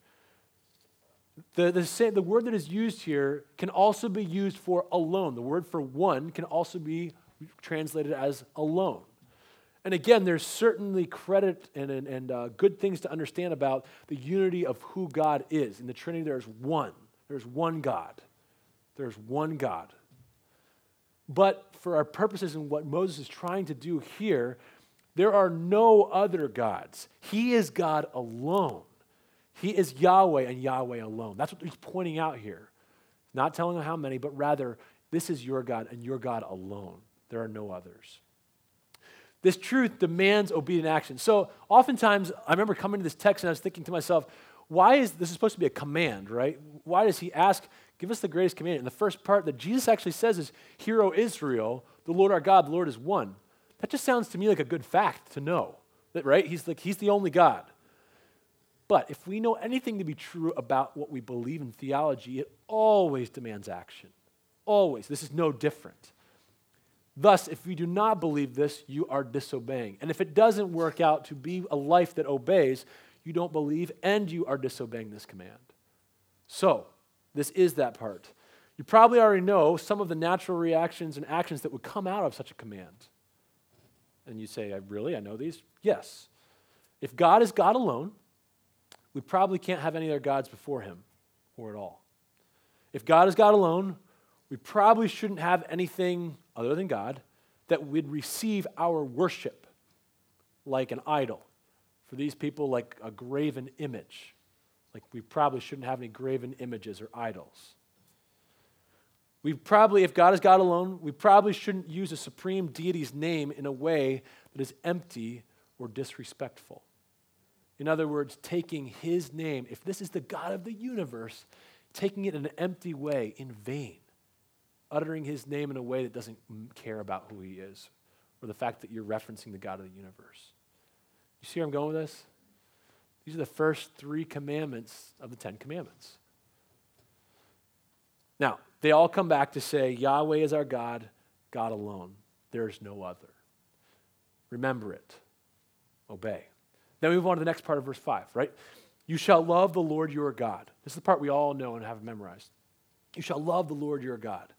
The, 1.54 1.72
the, 1.72 2.11
the 2.14 2.22
word 2.22 2.44
that 2.44 2.54
is 2.54 2.68
used 2.68 3.02
here 3.02 3.44
can 3.58 3.68
also 3.68 4.08
be 4.08 4.24
used 4.24 4.56
for 4.56 4.87
alone. 4.92 5.35
The 5.35 5.42
word 5.42 5.66
for 5.66 5.80
one 5.80 6.30
can 6.30 6.44
also 6.44 6.78
be 6.78 7.12
translated 7.61 8.12
as 8.12 8.44
alone. 8.54 9.02
And 9.85 9.92
again, 9.92 10.24
there's 10.24 10.46
certainly 10.46 11.06
credit 11.06 11.68
and, 11.74 11.90
and, 11.90 12.06
and 12.06 12.30
uh, 12.30 12.48
good 12.56 12.78
things 12.78 13.00
to 13.00 13.11
understand 13.11 13.52
about 13.52 13.87
the 14.06 14.14
unity 14.14 14.64
of 14.64 14.80
who 14.82 15.08
God 15.08 15.44
is. 15.50 15.80
In 15.80 15.87
the 15.87 15.92
Trinity, 15.92 16.22
there's 16.22 16.46
one. 16.46 16.92
There's 17.28 17.44
one 17.44 17.80
God. 17.80 18.20
There's 18.96 19.18
one 19.18 19.56
God. 19.56 19.92
But 21.33 21.64
for 21.81 21.97
our 21.97 22.05
purposes 22.05 22.55
and 22.55 22.68
what 22.68 22.87
Moses 22.87 23.21
is 23.21 23.29
trying 23.29 23.66
to 23.66 23.75
do 23.75 24.03
here, 24.18 24.59
there 25.14 25.33
are 25.33 25.51
no 25.51 26.05
other 26.05 26.49
gods. 26.49 27.09
He 27.21 27.55
is 27.55 27.71
God 27.71 28.07
alone. 28.14 28.83
He 29.55 29.71
is 29.71 29.95
Yahweh 29.95 30.42
and 30.42 30.62
Yahweh 30.62 31.03
alone. 31.03 31.37
That's 31.37 31.53
what 31.53 31.62
he's 31.62 31.77
pointing 31.77 32.18
out 32.18 32.38
here. 32.38 32.71
Not 33.35 33.55
telling 33.55 33.81
how 33.83 33.97
many, 33.97 34.18
but 34.18 34.37
rather, 34.37 34.79
this 35.11 35.31
is 35.31 35.45
your 35.45 35.62
God 35.62 35.88
and 35.90 36.03
your 36.03 36.18
God 36.18 36.42
alone. 36.49 37.01
There 37.29 37.42
are 37.42 37.49
no 37.49 37.71
others. 37.71 38.21
This 39.42 39.57
truth 39.57 39.99
demands 39.99 40.53
obedient 40.53 40.88
action. 40.88 41.18
So 41.18 41.51
oftentimes, 41.68 42.33
I 42.47 42.53
remember 42.53 42.75
coming 42.75 43.01
to 43.01 43.05
this 43.05 43.14
text 43.14 43.45
and 43.45 43.49
I 43.49 43.53
was 43.53 43.61
thinking 43.61 43.85
to 43.85 43.90
myself, 43.90 44.27
why 44.68 44.95
is 44.97 45.12
this 45.12 45.29
is 45.29 45.35
supposed 45.35 45.55
to 45.55 45.61
be 45.61 45.66
a 45.66 45.71
command, 45.71 46.31
right? 46.31 46.59
Why 46.85 47.05
does 47.05 47.18
he 47.18 47.33
ask, 47.33 47.64
give 48.02 48.10
us 48.10 48.18
the 48.18 48.26
greatest 48.26 48.56
commandment. 48.56 48.80
And 48.80 48.86
the 48.86 48.98
first 48.98 49.22
part 49.22 49.44
that 49.44 49.56
Jesus 49.56 49.86
actually 49.86 50.10
says 50.10 50.36
is, 50.36 50.50
Hear, 50.76 51.00
O 51.04 51.12
Israel, 51.14 51.84
the 52.04 52.10
Lord 52.10 52.32
our 52.32 52.40
God, 52.40 52.66
the 52.66 52.72
Lord 52.72 52.88
is 52.88 52.98
one. 52.98 53.36
That 53.78 53.90
just 53.90 54.02
sounds 54.02 54.26
to 54.30 54.38
me 54.38 54.48
like 54.48 54.58
a 54.58 54.64
good 54.64 54.84
fact 54.84 55.30
to 55.34 55.40
know, 55.40 55.76
that, 56.12 56.24
right? 56.26 56.44
He's, 56.44 56.66
like, 56.66 56.80
he's 56.80 56.96
the 56.96 57.10
only 57.10 57.30
God. 57.30 57.62
But 58.88 59.08
if 59.08 59.24
we 59.24 59.38
know 59.38 59.54
anything 59.54 59.98
to 59.98 60.04
be 60.04 60.16
true 60.16 60.52
about 60.56 60.96
what 60.96 61.10
we 61.10 61.20
believe 61.20 61.60
in 61.60 61.70
theology, 61.70 62.40
it 62.40 62.50
always 62.66 63.30
demands 63.30 63.68
action. 63.68 64.08
Always. 64.64 65.06
This 65.06 65.22
is 65.22 65.30
no 65.32 65.52
different. 65.52 66.10
Thus, 67.16 67.46
if 67.46 67.64
we 67.64 67.76
do 67.76 67.86
not 67.86 68.18
believe 68.18 68.56
this, 68.56 68.82
you 68.88 69.06
are 69.06 69.22
disobeying. 69.22 69.98
And 70.00 70.10
if 70.10 70.20
it 70.20 70.34
doesn't 70.34 70.72
work 70.72 71.00
out 71.00 71.26
to 71.26 71.36
be 71.36 71.62
a 71.70 71.76
life 71.76 72.16
that 72.16 72.26
obeys, 72.26 72.84
you 73.22 73.32
don't 73.32 73.52
believe 73.52 73.92
and 74.02 74.28
you 74.28 74.44
are 74.46 74.58
disobeying 74.58 75.10
this 75.10 75.24
command. 75.24 75.52
So, 76.48 76.88
this 77.35 77.51
is 77.51 77.75
that 77.75 77.99
part. 77.99 78.33
You 78.77 78.85
probably 78.85 79.21
already 79.21 79.42
know 79.42 79.77
some 79.77 80.01
of 80.01 80.09
the 80.09 80.14
natural 80.14 80.59
reactions 80.59 81.16
and 81.16 81.27
actions 81.29 81.62
that 81.62 81.73
would 81.73 81.83
come 81.83 82.07
out 82.07 82.25
of 82.25 82.35
such 82.35 82.51
a 82.51 82.55
command. 82.55 83.09
And 84.27 84.40
you 84.40 84.47
say, 84.47 84.73
I 84.73 84.77
Really? 84.88 85.16
I 85.16 85.21
know 85.21 85.37
these? 85.37 85.62
Yes. 85.83 86.29
If 87.01 87.16
God 87.16 87.42
is 87.42 87.53
God 87.53 87.77
alone, 87.77 88.12
we 89.14 89.21
probably 89.21 89.59
can't 89.59 89.81
have 89.81 89.97
any 89.97 90.09
other 90.09 90.21
gods 90.21 90.49
before 90.49 90.81
him 90.81 91.05
or 91.57 91.71
at 91.71 91.77
all. 91.77 92.05
If 92.92 93.05
God 93.05 93.29
is 93.29 93.35
God 93.35 93.55
alone, 93.55 93.97
we 94.49 94.57
probably 94.57 95.09
shouldn't 95.09 95.40
have 95.40 95.64
anything 95.68 96.37
other 96.55 96.75
than 96.75 96.87
God 96.87 97.23
that 97.68 97.87
would 97.87 98.11
receive 98.11 98.66
our 98.77 99.03
worship 99.03 99.66
like 100.64 100.92
an 100.92 101.01
idol. 101.07 101.45
For 102.07 102.16
these 102.16 102.35
people, 102.35 102.68
like 102.68 102.97
a 103.03 103.11
graven 103.11 103.71
image. 103.79 104.35
Like 104.94 105.05
we 105.12 105.20
probably 105.20 105.61
shouldn't 105.61 105.87
have 105.87 106.00
any 106.00 106.09
graven 106.09 106.55
images 106.59 107.00
or 107.00 107.09
idols. 107.14 107.74
We 109.42 109.55
probably, 109.55 110.05
if 110.05 110.14
God 110.14 110.35
is 110.35 110.40
God 110.40 110.61
alone, 110.61 110.98
we 111.00 111.11
probably 111.11 111.52
shouldn't 111.52 111.90
use 111.90 112.12
a 112.12 112.16
supreme 112.16 112.68
deity's 112.68 113.12
name 113.12 113.50
in 113.50 113.66
a 113.66 113.72
way 113.72 114.22
that 114.52 114.61
is 114.61 114.72
empty 114.85 115.42
or 115.78 115.88
disrespectful. 115.88 116.83
In 117.78 117.88
other 117.88 118.07
words, 118.07 118.38
taking 118.42 118.87
his 118.87 119.33
name, 119.33 119.66
if 119.68 119.83
this 119.83 120.00
is 120.00 120.11
the 120.11 120.20
God 120.20 120.52
of 120.52 120.62
the 120.62 120.72
universe, 120.72 121.44
taking 121.92 122.26
it 122.26 122.37
in 122.37 122.46
an 122.46 122.52
empty 122.57 122.94
way, 122.94 123.35
in 123.37 123.50
vain 123.50 123.96
uttering 124.92 125.24
his 125.24 125.46
name 125.46 125.70
in 125.70 125.76
a 125.76 125.83
way 125.83 126.02
that 126.05 126.12
doesn't 126.12 126.38
care 126.74 127.00
about 127.00 127.24
who 127.31 127.40
he 127.40 127.52
is 127.55 127.88
or 128.42 128.46
the 128.46 128.55
fact 128.55 128.83
that 128.83 128.90
you're 128.90 129.02
referencing 129.02 129.50
the 129.50 129.59
God 129.59 129.81
of 129.81 129.87
the 129.87 129.96
universe. 129.96 130.52
You 131.40 131.48
see 131.48 131.59
where 131.59 131.64
I'm 131.64 131.72
going 131.72 131.94
with 131.94 131.96
this? 131.96 132.24
These 133.24 133.35
are 133.35 133.38
the 133.38 133.46
first 133.46 133.94
three 133.94 134.24
commandments 134.24 135.14
of 135.20 135.30
the 135.30 135.37
Ten 135.37 135.56
Commandments. 135.56 136.18
Now, 138.40 138.58
they 138.80 138.90
all 138.90 139.08
come 139.08 139.28
back 139.28 139.52
to 139.52 139.61
say, 139.61 139.92
Yahweh 139.92 140.38
is 140.38 140.52
our 140.52 140.64
God, 140.64 141.08
God 141.50 141.72
alone. 141.72 142.14
There 142.50 142.68
is 142.68 142.82
no 142.82 143.02
other. 143.02 143.28
Remember 144.50 144.92
it. 144.92 145.14
Obey. 146.11 146.44
Then 147.00 147.11
we 147.11 147.16
move 147.16 147.26
on 147.26 147.37
to 147.37 147.40
the 147.40 147.44
next 147.44 147.64
part 147.64 147.78
of 147.78 147.85
verse 147.85 147.98
5, 147.98 148.24
right? 148.35 148.52
You 149.06 149.16
shall 149.16 149.44
love 149.44 149.72
the 149.72 149.82
Lord 149.82 150.12
your 150.12 150.32
God. 150.32 150.70
This 150.85 150.92
is 150.92 150.96
the 150.96 151.00
part 151.02 151.20
we 151.20 151.30
all 151.30 151.54
know 151.54 151.76
and 151.76 151.85
have 151.85 152.02
memorized. 152.02 152.50
You 153.16 153.22
shall 153.22 153.42
love 153.42 153.68
the 153.68 153.74
Lord 153.74 154.02
your 154.02 154.16
God. 154.16 154.52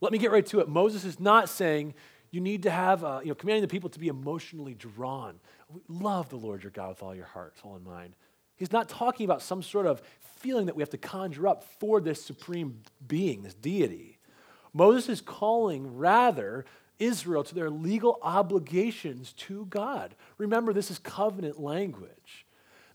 Let 0.00 0.12
me 0.12 0.18
get 0.18 0.30
right 0.30 0.46
to 0.46 0.60
it. 0.60 0.68
Moses 0.68 1.04
is 1.04 1.20
not 1.20 1.48
saying 1.48 1.94
you 2.30 2.40
need 2.40 2.62
to 2.62 2.70
have, 2.70 3.02
uh, 3.02 3.20
you 3.22 3.28
know, 3.28 3.34
commanding 3.34 3.62
the 3.62 3.68
people 3.68 3.90
to 3.90 3.98
be 3.98 4.08
emotionally 4.08 4.74
drawn. 4.74 5.40
Love 5.88 6.28
the 6.28 6.36
Lord 6.36 6.62
your 6.62 6.70
God 6.70 6.90
with 6.90 7.02
all 7.02 7.14
your 7.14 7.24
heart, 7.24 7.58
soul, 7.60 7.74
and 7.74 7.84
mind. 7.84 8.14
He's 8.56 8.72
not 8.72 8.88
talking 8.88 9.24
about 9.24 9.42
some 9.42 9.62
sort 9.62 9.86
of 9.86 10.02
feeling 10.38 10.66
that 10.66 10.76
we 10.76 10.82
have 10.82 10.90
to 10.90 10.98
conjure 10.98 11.48
up 11.48 11.64
for 11.80 12.00
this 12.00 12.22
supreme 12.22 12.80
being, 13.06 13.42
this 13.42 13.54
deity. 13.54 14.18
Moses 14.72 15.08
is 15.08 15.20
calling, 15.20 15.96
rather, 15.96 16.64
Israel 16.98 17.42
to 17.42 17.54
their 17.54 17.70
legal 17.70 18.18
obligations 18.22 19.32
to 19.32 19.66
God. 19.66 20.14
Remember, 20.38 20.72
this 20.72 20.90
is 20.90 20.98
covenant 20.98 21.58
language. 21.58 22.46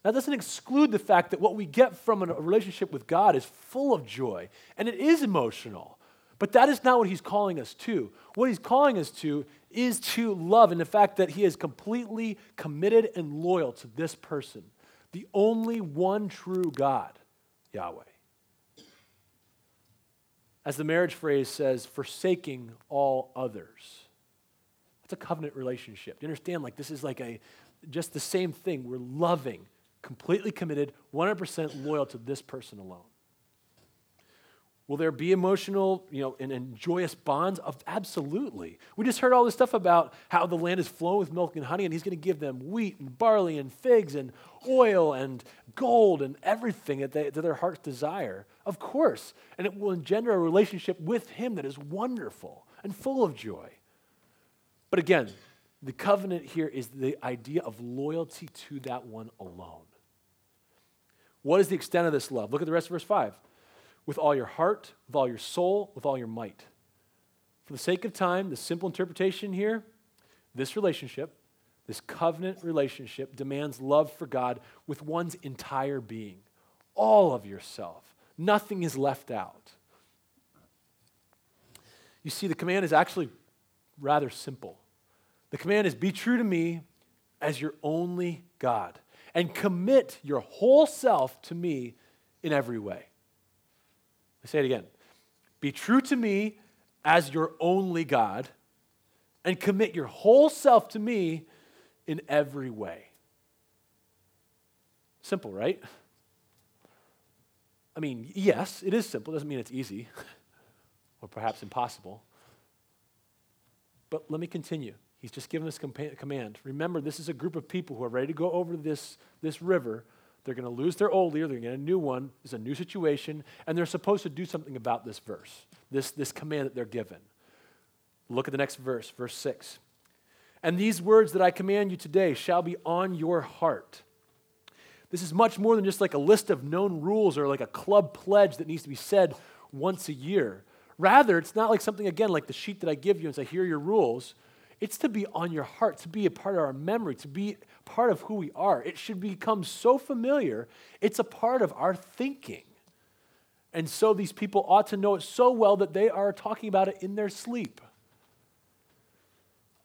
That 0.03 0.13
doesn't 0.13 0.33
exclude 0.33 0.91
the 0.91 0.99
fact 0.99 1.31
that 1.31 1.41
what 1.41 1.55
we 1.55 1.65
get 1.65 1.97
from 1.97 2.21
a 2.21 2.27
relationship 2.27 2.93
with 2.93 3.07
God 3.07 3.35
is 3.35 3.43
full 3.43 3.93
of 3.93 4.05
joy 4.05 4.49
and 4.77 4.87
it 4.87 4.95
is 4.95 5.23
emotional. 5.23 5.97
But 6.37 6.51
that 6.51 6.69
is 6.69 6.83
not 6.83 6.97
what 6.97 7.07
he's 7.07 7.21
calling 7.21 7.59
us 7.59 7.73
to. 7.75 8.11
What 8.35 8.49
he's 8.49 8.59
calling 8.59 8.97
us 8.97 9.09
to 9.11 9.45
is 9.71 9.99
to 9.99 10.33
love 10.33 10.71
and 10.71 10.81
the 10.81 10.85
fact 10.85 11.17
that 11.17 11.31
he 11.31 11.43
is 11.43 11.55
completely 11.55 12.37
committed 12.55 13.11
and 13.15 13.33
loyal 13.33 13.71
to 13.73 13.87
this 13.87 14.15
person, 14.15 14.63
the 15.11 15.27
only 15.33 15.79
one 15.79 16.27
true 16.27 16.71
God, 16.75 17.17
Yahweh. 17.73 18.03
As 20.65 20.77
the 20.77 20.83
marriage 20.83 21.13
phrase 21.13 21.47
says, 21.47 21.85
forsaking 21.85 22.71
all 22.89 23.31
others. 23.35 24.07
That's 25.03 25.13
a 25.13 25.25
covenant 25.25 25.55
relationship. 25.55 26.19
Do 26.19 26.25
you 26.25 26.29
understand? 26.29 26.63
Like, 26.63 26.75
this 26.75 26.89
is 26.89 27.03
like 27.03 27.21
a 27.21 27.39
just 27.89 28.13
the 28.13 28.19
same 28.19 28.51
thing. 28.51 28.83
We're 28.83 28.97
loving, 28.97 29.67
completely 30.01 30.51
committed, 30.51 30.93
100% 31.13 31.85
loyal 31.85 32.07
to 32.07 32.17
this 32.17 32.41
person 32.41 32.79
alone. 32.79 33.05
Will 34.87 34.97
there 34.97 35.11
be 35.11 35.31
emotional, 35.31 36.05
you 36.11 36.21
know, 36.21 36.35
and, 36.39 36.51
and, 36.51 36.75
joyous 36.75 37.15
bonds? 37.15 37.57
Of, 37.59 37.77
absolutely. 37.87 38.77
We 38.95 39.03
just 39.03 39.19
heard 39.19 39.33
all 39.33 39.43
this 39.43 39.55
stuff 39.55 39.73
about 39.73 40.13
how 40.29 40.45
the 40.45 40.57
land 40.57 40.79
is 40.79 40.87
flowing 40.87 41.17
with 41.19 41.33
milk 41.33 41.55
and 41.55 41.65
honey, 41.65 41.85
and 41.85 41.93
he's 41.93 42.03
going 42.03 42.11
to 42.11 42.21
give 42.21 42.39
them 42.39 42.59
wheat 42.69 42.99
and 42.99 43.17
barley 43.17 43.57
and 43.57 43.73
figs 43.73 44.13
and 44.13 44.31
oil 44.67 45.13
and 45.13 45.43
gold 45.73 46.21
and 46.21 46.35
everything 46.43 46.99
that, 46.99 47.13
they, 47.13 47.31
that 47.31 47.41
their 47.41 47.55
hearts 47.55 47.79
desire. 47.79 48.45
Of 48.63 48.77
course. 48.77 49.33
And 49.57 49.65
it 49.65 49.75
will 49.75 49.91
engender 49.91 50.31
a 50.31 50.37
relationship 50.37 50.99
with 50.99 51.31
him 51.31 51.55
that 51.55 51.65
is 51.65 51.79
wonderful 51.79 52.67
and 52.83 52.95
full 52.95 53.23
of 53.23 53.35
joy. 53.35 53.69
But 54.91 54.99
again, 54.99 55.31
the 55.81 55.93
covenant 55.93 56.45
here 56.45 56.67
is 56.67 56.89
the 56.89 57.17
idea 57.23 57.61
of 57.61 57.81
loyalty 57.81 58.49
to 58.69 58.79
that 58.81 59.07
one 59.07 59.31
alone. 59.39 59.81
What 61.41 61.59
is 61.59 61.69
the 61.69 61.75
extent 61.75 62.05
of 62.05 62.13
this 62.13 62.31
love? 62.31 62.53
Look 62.53 62.61
at 62.61 62.65
the 62.65 62.71
rest 62.71 62.87
of 62.87 62.91
verse 62.91 63.03
5 63.03 63.33
with 64.05 64.17
all 64.17 64.35
your 64.35 64.45
heart, 64.45 64.93
with 65.07 65.15
all 65.15 65.27
your 65.27 65.37
soul, 65.37 65.91
with 65.95 66.05
all 66.05 66.17
your 66.17 66.27
might. 66.27 66.65
For 67.65 67.73
the 67.73 67.79
sake 67.79 68.05
of 68.05 68.13
time, 68.13 68.49
the 68.49 68.55
simple 68.55 68.87
interpretation 68.87 69.53
here 69.53 69.83
this 70.55 70.75
relationship, 70.77 71.35
this 71.85 71.99
covenant 71.99 72.59
relationship, 72.63 73.35
demands 73.35 73.81
love 73.81 74.11
for 74.13 74.25
God 74.25 74.61
with 74.87 75.01
one's 75.01 75.35
entire 75.35 75.99
being, 75.99 76.37
all 76.95 77.33
of 77.33 77.45
yourself. 77.45 78.15
Nothing 78.37 78.83
is 78.83 78.97
left 78.97 79.31
out. 79.31 79.73
You 82.23 82.31
see, 82.31 82.47
the 82.47 82.55
command 82.55 82.85
is 82.85 82.93
actually 82.93 83.29
rather 83.99 84.29
simple. 84.29 84.79
The 85.51 85.57
command 85.57 85.85
is 85.85 85.93
be 85.93 86.11
true 86.11 86.37
to 86.37 86.43
me 86.43 86.81
as 87.41 87.61
your 87.61 87.75
only 87.83 88.43
God 88.57 88.99
and 89.33 89.53
commit 89.53 90.17
your 90.23 90.39
whole 90.39 90.87
self 90.87 91.39
to 91.43 91.55
me 91.55 91.95
in 92.41 92.51
every 92.51 92.79
way. 92.79 93.05
I 94.45 94.47
say 94.47 94.59
it 94.59 94.65
again. 94.65 94.83
Be 95.59 95.71
true 95.71 96.01
to 96.01 96.15
me 96.15 96.59
as 97.03 97.33
your 97.33 97.53
only 97.59 98.05
God 98.05 98.47
and 99.43 99.59
commit 99.59 99.95
your 99.95 100.05
whole 100.05 100.49
self 100.49 100.87
to 100.89 100.99
me 100.99 101.47
in 102.05 102.21
every 102.29 102.69
way. 102.69 103.05
Simple, 105.23 105.51
right? 105.51 105.81
I 107.97 107.99
mean, 107.99 108.31
yes, 108.35 108.83
it 108.85 108.93
is 108.93 109.07
simple. 109.07 109.33
It 109.33 109.37
doesn't 109.37 109.49
mean 109.49 109.57
it's 109.57 109.71
easy 109.71 110.09
or 111.23 111.27
perhaps 111.27 111.63
impossible. 111.63 112.21
But 114.11 114.29
let 114.29 114.39
me 114.39 114.45
continue. 114.45 114.93
He's 115.17 115.31
just 115.31 115.49
given 115.49 115.67
us 115.67 115.79
command. 115.79 116.59
Remember, 116.63 117.01
this 117.01 117.19
is 117.19 117.29
a 117.29 117.33
group 117.33 117.55
of 117.55 117.67
people 117.67 117.95
who 117.95 118.03
are 118.03 118.09
ready 118.09 118.27
to 118.27 118.33
go 118.33 118.51
over 118.51 118.77
this, 118.77 119.17
this 119.41 119.59
river 119.59 120.05
they're 120.45 120.55
going 120.55 120.63
to 120.63 120.81
lose 120.81 120.95
their 120.95 121.11
old 121.11 121.33
leader, 121.33 121.47
they're 121.47 121.57
going 121.57 121.63
to 121.63 121.77
get 121.77 121.79
a 121.79 121.83
new 121.83 121.99
one. 121.99 122.29
It's 122.43 122.53
a 122.53 122.57
new 122.57 122.75
situation, 122.75 123.43
and 123.67 123.77
they're 123.77 123.85
supposed 123.85 124.23
to 124.23 124.29
do 124.29 124.45
something 124.45 124.75
about 124.75 125.03
this 125.03 125.19
verse, 125.19 125.65
this, 125.91 126.11
this 126.11 126.31
command 126.31 126.67
that 126.67 126.75
they're 126.75 126.85
given. 126.85 127.17
Look 128.29 128.47
at 128.47 128.51
the 128.51 128.57
next 128.57 128.75
verse, 128.77 129.09
verse 129.09 129.35
6. 129.35 129.79
And 130.63 130.77
these 130.77 131.01
words 131.01 131.33
that 131.33 131.41
I 131.41 131.51
command 131.51 131.91
you 131.91 131.97
today 131.97 132.33
shall 132.33 132.61
be 132.61 132.75
on 132.85 133.13
your 133.13 133.41
heart. 133.41 134.01
This 135.09 135.21
is 135.21 135.33
much 135.33 135.59
more 135.59 135.75
than 135.75 135.85
just 135.85 136.01
like 136.01 136.13
a 136.13 136.19
list 136.19 136.49
of 136.49 136.63
known 136.63 137.01
rules 137.01 137.37
or 137.37 137.47
like 137.47 137.61
a 137.61 137.67
club 137.67 138.13
pledge 138.13 138.57
that 138.57 138.67
needs 138.67 138.83
to 138.83 138.89
be 138.89 138.95
said 138.95 139.35
once 139.71 140.09
a 140.09 140.13
year. 140.13 140.63
Rather, 140.97 141.37
it's 141.37 141.55
not 141.55 141.69
like 141.69 141.81
something, 141.81 142.07
again, 142.07 142.29
like 142.29 142.47
the 142.47 142.53
sheet 142.53 142.79
that 142.81 142.89
I 142.89 142.95
give 142.95 143.19
you 143.19 143.27
and 143.27 143.35
say, 143.35 143.43
here 143.43 143.63
are 143.63 143.65
your 143.65 143.79
rules. 143.79 144.33
It's 144.79 144.97
to 144.99 145.09
be 145.09 145.25
on 145.27 145.51
your 145.51 145.63
heart, 145.63 145.97
to 145.99 146.09
be 146.09 146.25
a 146.25 146.31
part 146.31 146.55
of 146.55 146.61
our 146.61 146.73
memory, 146.73 147.15
to 147.15 147.27
be 147.27 147.57
part 147.85 148.11
of 148.11 148.21
who 148.21 148.35
we 148.35 148.51
are. 148.55 148.83
It 148.83 148.97
should 148.97 149.19
become 149.19 149.63
so 149.63 149.97
familiar, 149.97 150.67
it's 151.01 151.19
a 151.19 151.23
part 151.23 151.61
of 151.61 151.73
our 151.73 151.95
thinking. 151.95 152.63
And 153.73 153.89
so 153.89 154.13
these 154.13 154.31
people 154.31 154.65
ought 154.67 154.87
to 154.87 154.97
know 154.97 155.15
it 155.15 155.21
so 155.21 155.51
well 155.51 155.77
that 155.77 155.93
they 155.93 156.09
are 156.09 156.31
talking 156.31 156.69
about 156.69 156.87
it 156.87 156.97
in 157.01 157.15
their 157.15 157.29
sleep. 157.29 157.81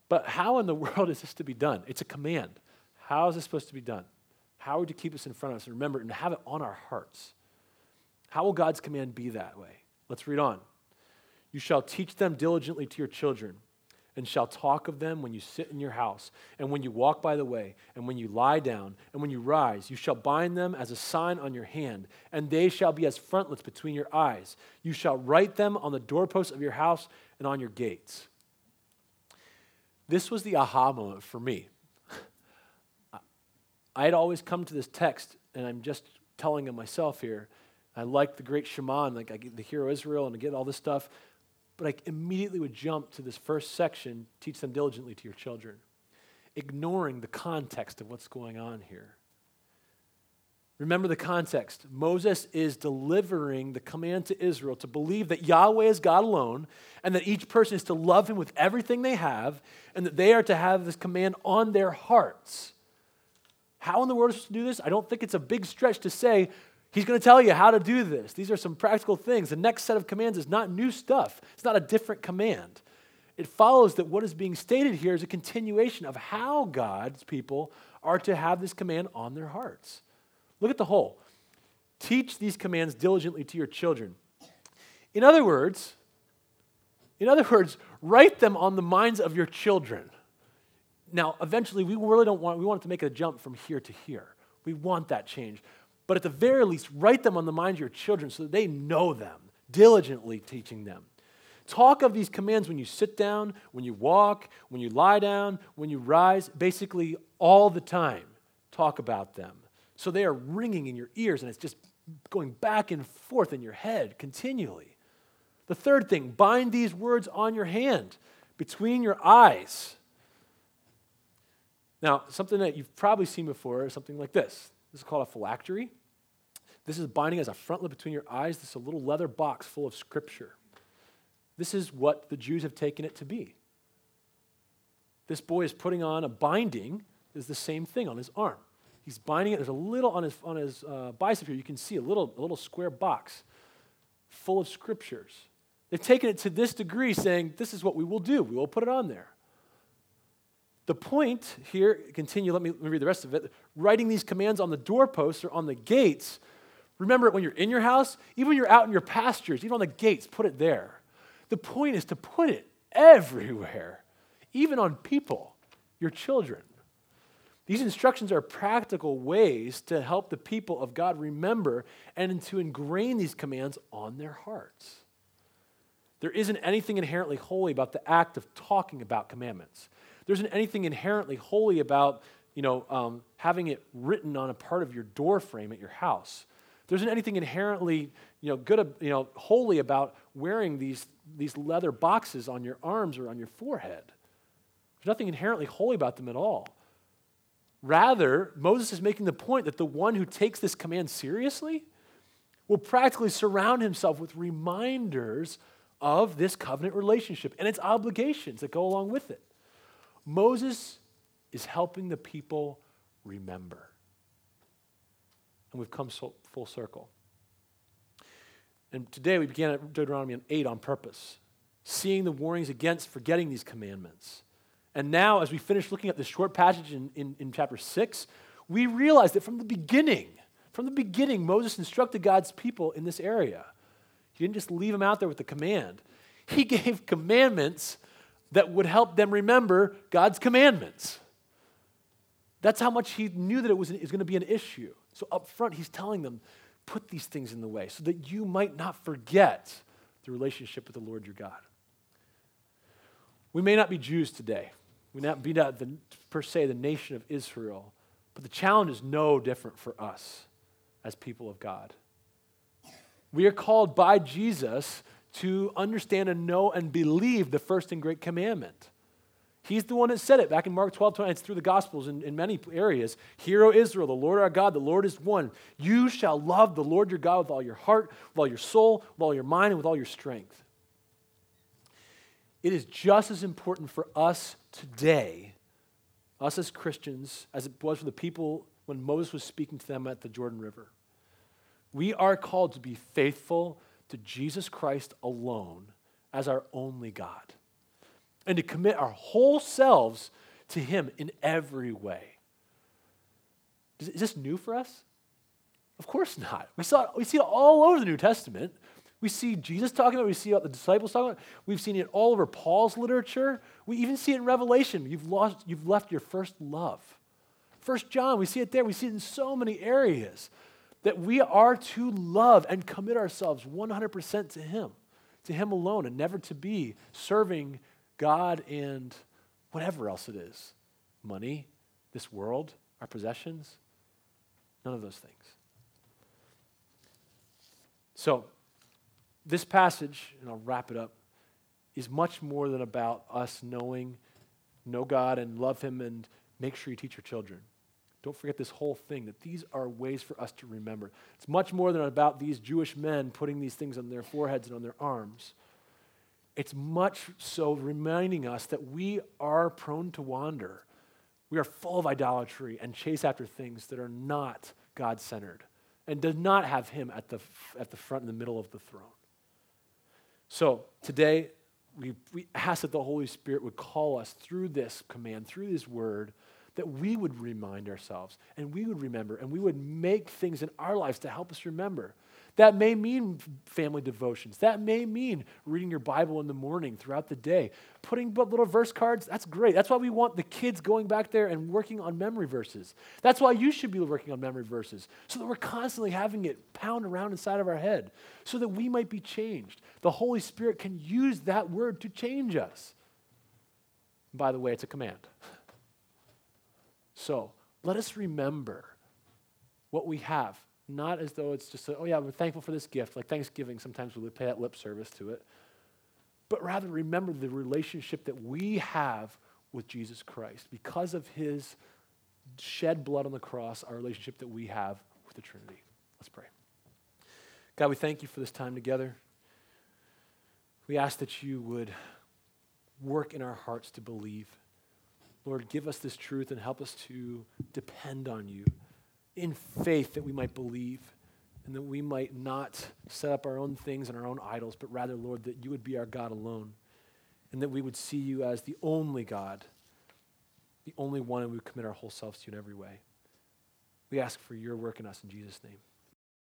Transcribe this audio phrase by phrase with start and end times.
[0.09, 1.83] But how in the world is this to be done?
[1.87, 2.61] It's a command.
[2.99, 4.05] How is this supposed to be done?
[4.59, 6.39] How are we to keep this in front of us and remember and have it
[6.47, 7.33] on our hearts?
[8.29, 9.83] How will God's command be that way?
[10.09, 10.61] Let's read on.
[11.51, 13.57] You shall teach them diligently to your children
[14.17, 17.23] and shall talk of them when you sit in your house, and when you walk
[17.23, 19.91] by the way, and when you lie down, and when you rise.
[19.91, 23.17] You shall bind them as a sign on your hand, and they shall be as
[23.17, 24.57] frontlets between your eyes.
[24.83, 28.29] You shall write them on the doorposts of your house and on your gates.
[30.09, 31.69] This was the aha moment for me.
[33.95, 36.05] I had always come to this text, and I'm just
[36.37, 37.49] telling him myself here.
[37.97, 40.39] I like the great Shema, and like I get the Hear, O Israel, and I
[40.39, 41.09] get all this stuff
[41.81, 45.77] but I immediately would jump to this first section teach them diligently to your children,
[46.55, 49.17] ignoring the context of what's going on here.
[50.77, 51.87] Remember the context.
[51.91, 56.67] Moses is delivering the command to Israel to believe that Yahweh is God alone
[57.03, 59.63] and that each person is to love him with everything they have
[59.95, 62.75] and that they are to have this command on their hearts.
[63.79, 64.83] How in the world is to do this?
[64.85, 66.51] I don't think it's a big stretch to say
[66.93, 68.33] He's going to tell you how to do this.
[68.33, 69.51] These are some practical things.
[69.51, 72.83] The next set of commands is not new stuff, it's not a different command.
[73.37, 77.73] It follows that what is being stated here is a continuation of how God's people
[78.03, 80.03] are to have this command on their hearts.
[80.61, 81.19] Look at the whole.
[82.01, 84.15] Teach these commands diligently to your children.
[85.15, 85.95] In other words,
[87.19, 90.11] in other words, write them on the minds of your children.
[91.13, 93.93] Now, eventually, we really don't want, we want to make a jump from here to
[94.07, 94.35] here.
[94.65, 95.63] We want that change.
[96.11, 98.51] But at the very least, write them on the minds of your children so that
[98.51, 101.05] they know them, diligently teaching them.
[101.69, 105.61] Talk of these commands when you sit down, when you walk, when you lie down,
[105.77, 108.25] when you rise, basically all the time.
[108.73, 109.53] Talk about them.
[109.95, 111.77] So they are ringing in your ears and it's just
[112.29, 114.97] going back and forth in your head continually.
[115.69, 118.17] The third thing, bind these words on your hand,
[118.57, 119.95] between your eyes.
[122.03, 124.73] Now, something that you've probably seen before is something like this.
[124.91, 125.91] This is called a phylactery.
[126.87, 128.59] This is binding as a frontlet between your eyes.
[128.59, 130.55] This is a little leather box full of scripture.
[131.57, 133.55] This is what the Jews have taken it to be.
[135.27, 137.03] This boy is putting on a binding,
[137.35, 138.57] is the same thing on his arm.
[139.05, 139.57] he's binding it.
[139.57, 141.57] There's a little on his, on his uh, bicep here.
[141.57, 143.45] You can see a little, a little square box
[144.29, 145.33] full of scriptures.
[145.91, 148.43] They've taken it to this degree, saying, This is what we will do.
[148.43, 149.29] We will put it on there.
[150.87, 153.53] The point here, continue, let me, let me read the rest of it.
[153.77, 156.41] Writing these commands on the doorposts or on the gates.
[157.01, 159.73] Remember it when you're in your house, even when you're out in your pastures, even
[159.73, 161.01] on the gates, put it there.
[161.49, 164.05] The point is to put it everywhere,
[164.53, 165.57] even on people,
[165.99, 166.61] your children.
[167.65, 171.87] These instructions are practical ways to help the people of God remember
[172.17, 174.97] and to ingrain these commands on their hearts.
[176.21, 179.89] There isn't anything inherently holy about the act of talking about commandments.
[180.27, 182.23] There isn't anything inherently holy about
[182.55, 185.89] you know, um, having it written on a part of your door frame at your
[185.89, 186.45] house.
[186.91, 188.11] There isn't anything inherently
[188.41, 193.17] you know, good, you know, holy about wearing these, these leather boxes on your arms
[193.17, 194.03] or on your forehead.
[194.07, 196.67] There's nothing inherently holy about them at all.
[197.81, 201.85] Rather, Moses is making the point that the one who takes this command seriously
[202.67, 205.59] will practically surround himself with reminders
[206.01, 209.41] of this covenant relationship and its obligations that go along with it.
[210.27, 210.99] Moses
[211.53, 212.81] is helping the people
[213.25, 213.91] remember.
[215.71, 217.09] And we've come so, full circle.
[218.93, 221.39] And today we began at Deuteronomy 8 on purpose,
[221.85, 224.43] seeing the warnings against forgetting these commandments.
[224.95, 228.27] And now, as we finish looking at this short passage in, in, in chapter 6,
[228.69, 230.29] we realize that from the beginning,
[230.73, 233.65] from the beginning, Moses instructed God's people in this area.
[234.33, 236.03] He didn't just leave them out there with the command,
[236.47, 237.99] he gave commandments
[238.53, 241.21] that would help them remember God's commandments.
[242.63, 244.93] That's how much he knew that it was, was going to be an issue.
[245.21, 246.41] So, up front, he's telling them,
[246.87, 249.71] put these things in the way so that you might not forget
[250.25, 251.59] the relationship with the Lord your God.
[253.53, 254.73] We may not be Jews today.
[255.13, 255.91] We may not be not the,
[256.31, 257.93] per se the nation of Israel,
[258.33, 260.47] but the challenge is no different for us
[261.05, 261.93] as people of God.
[263.31, 265.03] We are called by Jesus
[265.35, 268.89] to understand and know and believe the first and great commandment.
[269.63, 271.31] He's the one that said it back in Mark 12, 20.
[271.31, 273.17] It's through the Gospels in, in many areas.
[273.37, 275.51] Hear, O Israel, the Lord our God, the Lord is one.
[275.77, 279.05] You shall love the Lord your God with all your heart, with all your soul,
[279.17, 280.65] with all your mind, and with all your strength.
[282.63, 285.55] It is just as important for us today,
[286.41, 290.07] us as Christians, as it was for the people when Moses was speaking to them
[290.07, 290.91] at the Jordan River.
[291.93, 295.93] We are called to be faithful to Jesus Christ alone
[296.33, 297.55] as our only God
[298.47, 300.31] and to commit our whole selves
[300.69, 302.37] to Him in every way.
[303.99, 305.03] Is this new for us?
[305.99, 306.71] Of course not.
[306.77, 308.73] We, saw, we see it all over the New Testament.
[309.21, 310.29] We see Jesus talking about it.
[310.29, 311.45] We see the disciples talking about it.
[311.67, 313.61] We've seen it all over Paul's literature.
[313.85, 315.11] We even see it in Revelation.
[315.11, 317.03] You've, lost, you've left your first love.
[317.81, 318.85] First John, we see it there.
[318.85, 320.49] We see it in so many areas
[321.03, 324.93] that we are to love and commit ourselves 100% to Him,
[325.45, 327.81] to Him alone, and never to be serving
[328.21, 329.17] God and
[329.73, 330.75] whatever else it is
[331.23, 331.67] money,
[332.13, 333.77] this world, our possessions,
[334.85, 335.43] none of those things.
[338.15, 338.45] So,
[339.47, 341.15] this passage, and I'll wrap it up,
[341.97, 344.19] is much more than about us knowing,
[344.85, 347.61] know God and love Him and make sure you teach your children.
[348.23, 351.11] Don't forget this whole thing that these are ways for us to remember.
[351.37, 354.77] It's much more than about these Jewish men putting these things on their foreheads and
[354.77, 355.55] on their arms.
[356.57, 360.85] It's much so reminding us that we are prone to wander.
[361.49, 365.65] We are full of idolatry and chase after things that are not God centered
[366.07, 367.41] and does not have Him at the,
[367.79, 369.03] at the front and the middle of the throne.
[370.49, 371.51] So today,
[371.97, 375.87] we, we ask that the Holy Spirit would call us through this command, through this
[375.87, 376.33] word,
[376.77, 380.71] that we would remind ourselves and we would remember and we would make things in
[380.79, 382.15] our lives to help us remember.
[382.57, 384.59] That may mean family devotions.
[384.59, 387.71] That may mean reading your Bible in the morning throughout the day.
[388.03, 389.75] Putting little verse cards, that's great.
[389.75, 392.95] That's why we want the kids going back there and working on memory verses.
[393.23, 396.73] That's why you should be working on memory verses, so that we're constantly having it
[396.73, 398.11] pound around inside of our head,
[398.45, 399.81] so that we might be changed.
[400.03, 402.95] The Holy Spirit can use that word to change us.
[404.35, 405.19] By the way, it's a command.
[407.21, 407.53] So
[407.83, 408.85] let us remember
[409.91, 410.59] what we have
[410.97, 413.17] not as though it's just, a, oh yeah, we're thankful for this gift.
[413.17, 415.43] Like Thanksgiving, sometimes we pay that lip service to it.
[416.49, 419.37] But rather remember the relationship that we have
[419.73, 421.77] with Jesus Christ because of his
[422.59, 425.83] shed blood on the cross, our relationship that we have with the Trinity.
[426.19, 426.47] Let's pray.
[427.77, 429.15] God, we thank you for this time together.
[430.89, 431.93] We ask that you would
[433.01, 434.49] work in our hearts to believe.
[435.45, 438.65] Lord, give us this truth and help us to depend on you
[439.37, 441.01] in faith that we might believe
[441.67, 444.93] and that we might not set up our own things and our own idols, but
[444.93, 446.73] rather, Lord, that you would be our God alone
[447.53, 449.65] and that we would see you as the only God,
[450.85, 453.01] the only one, and we would commit our whole selves to you in every way.
[454.11, 455.79] We ask for your work in us in Jesus' name.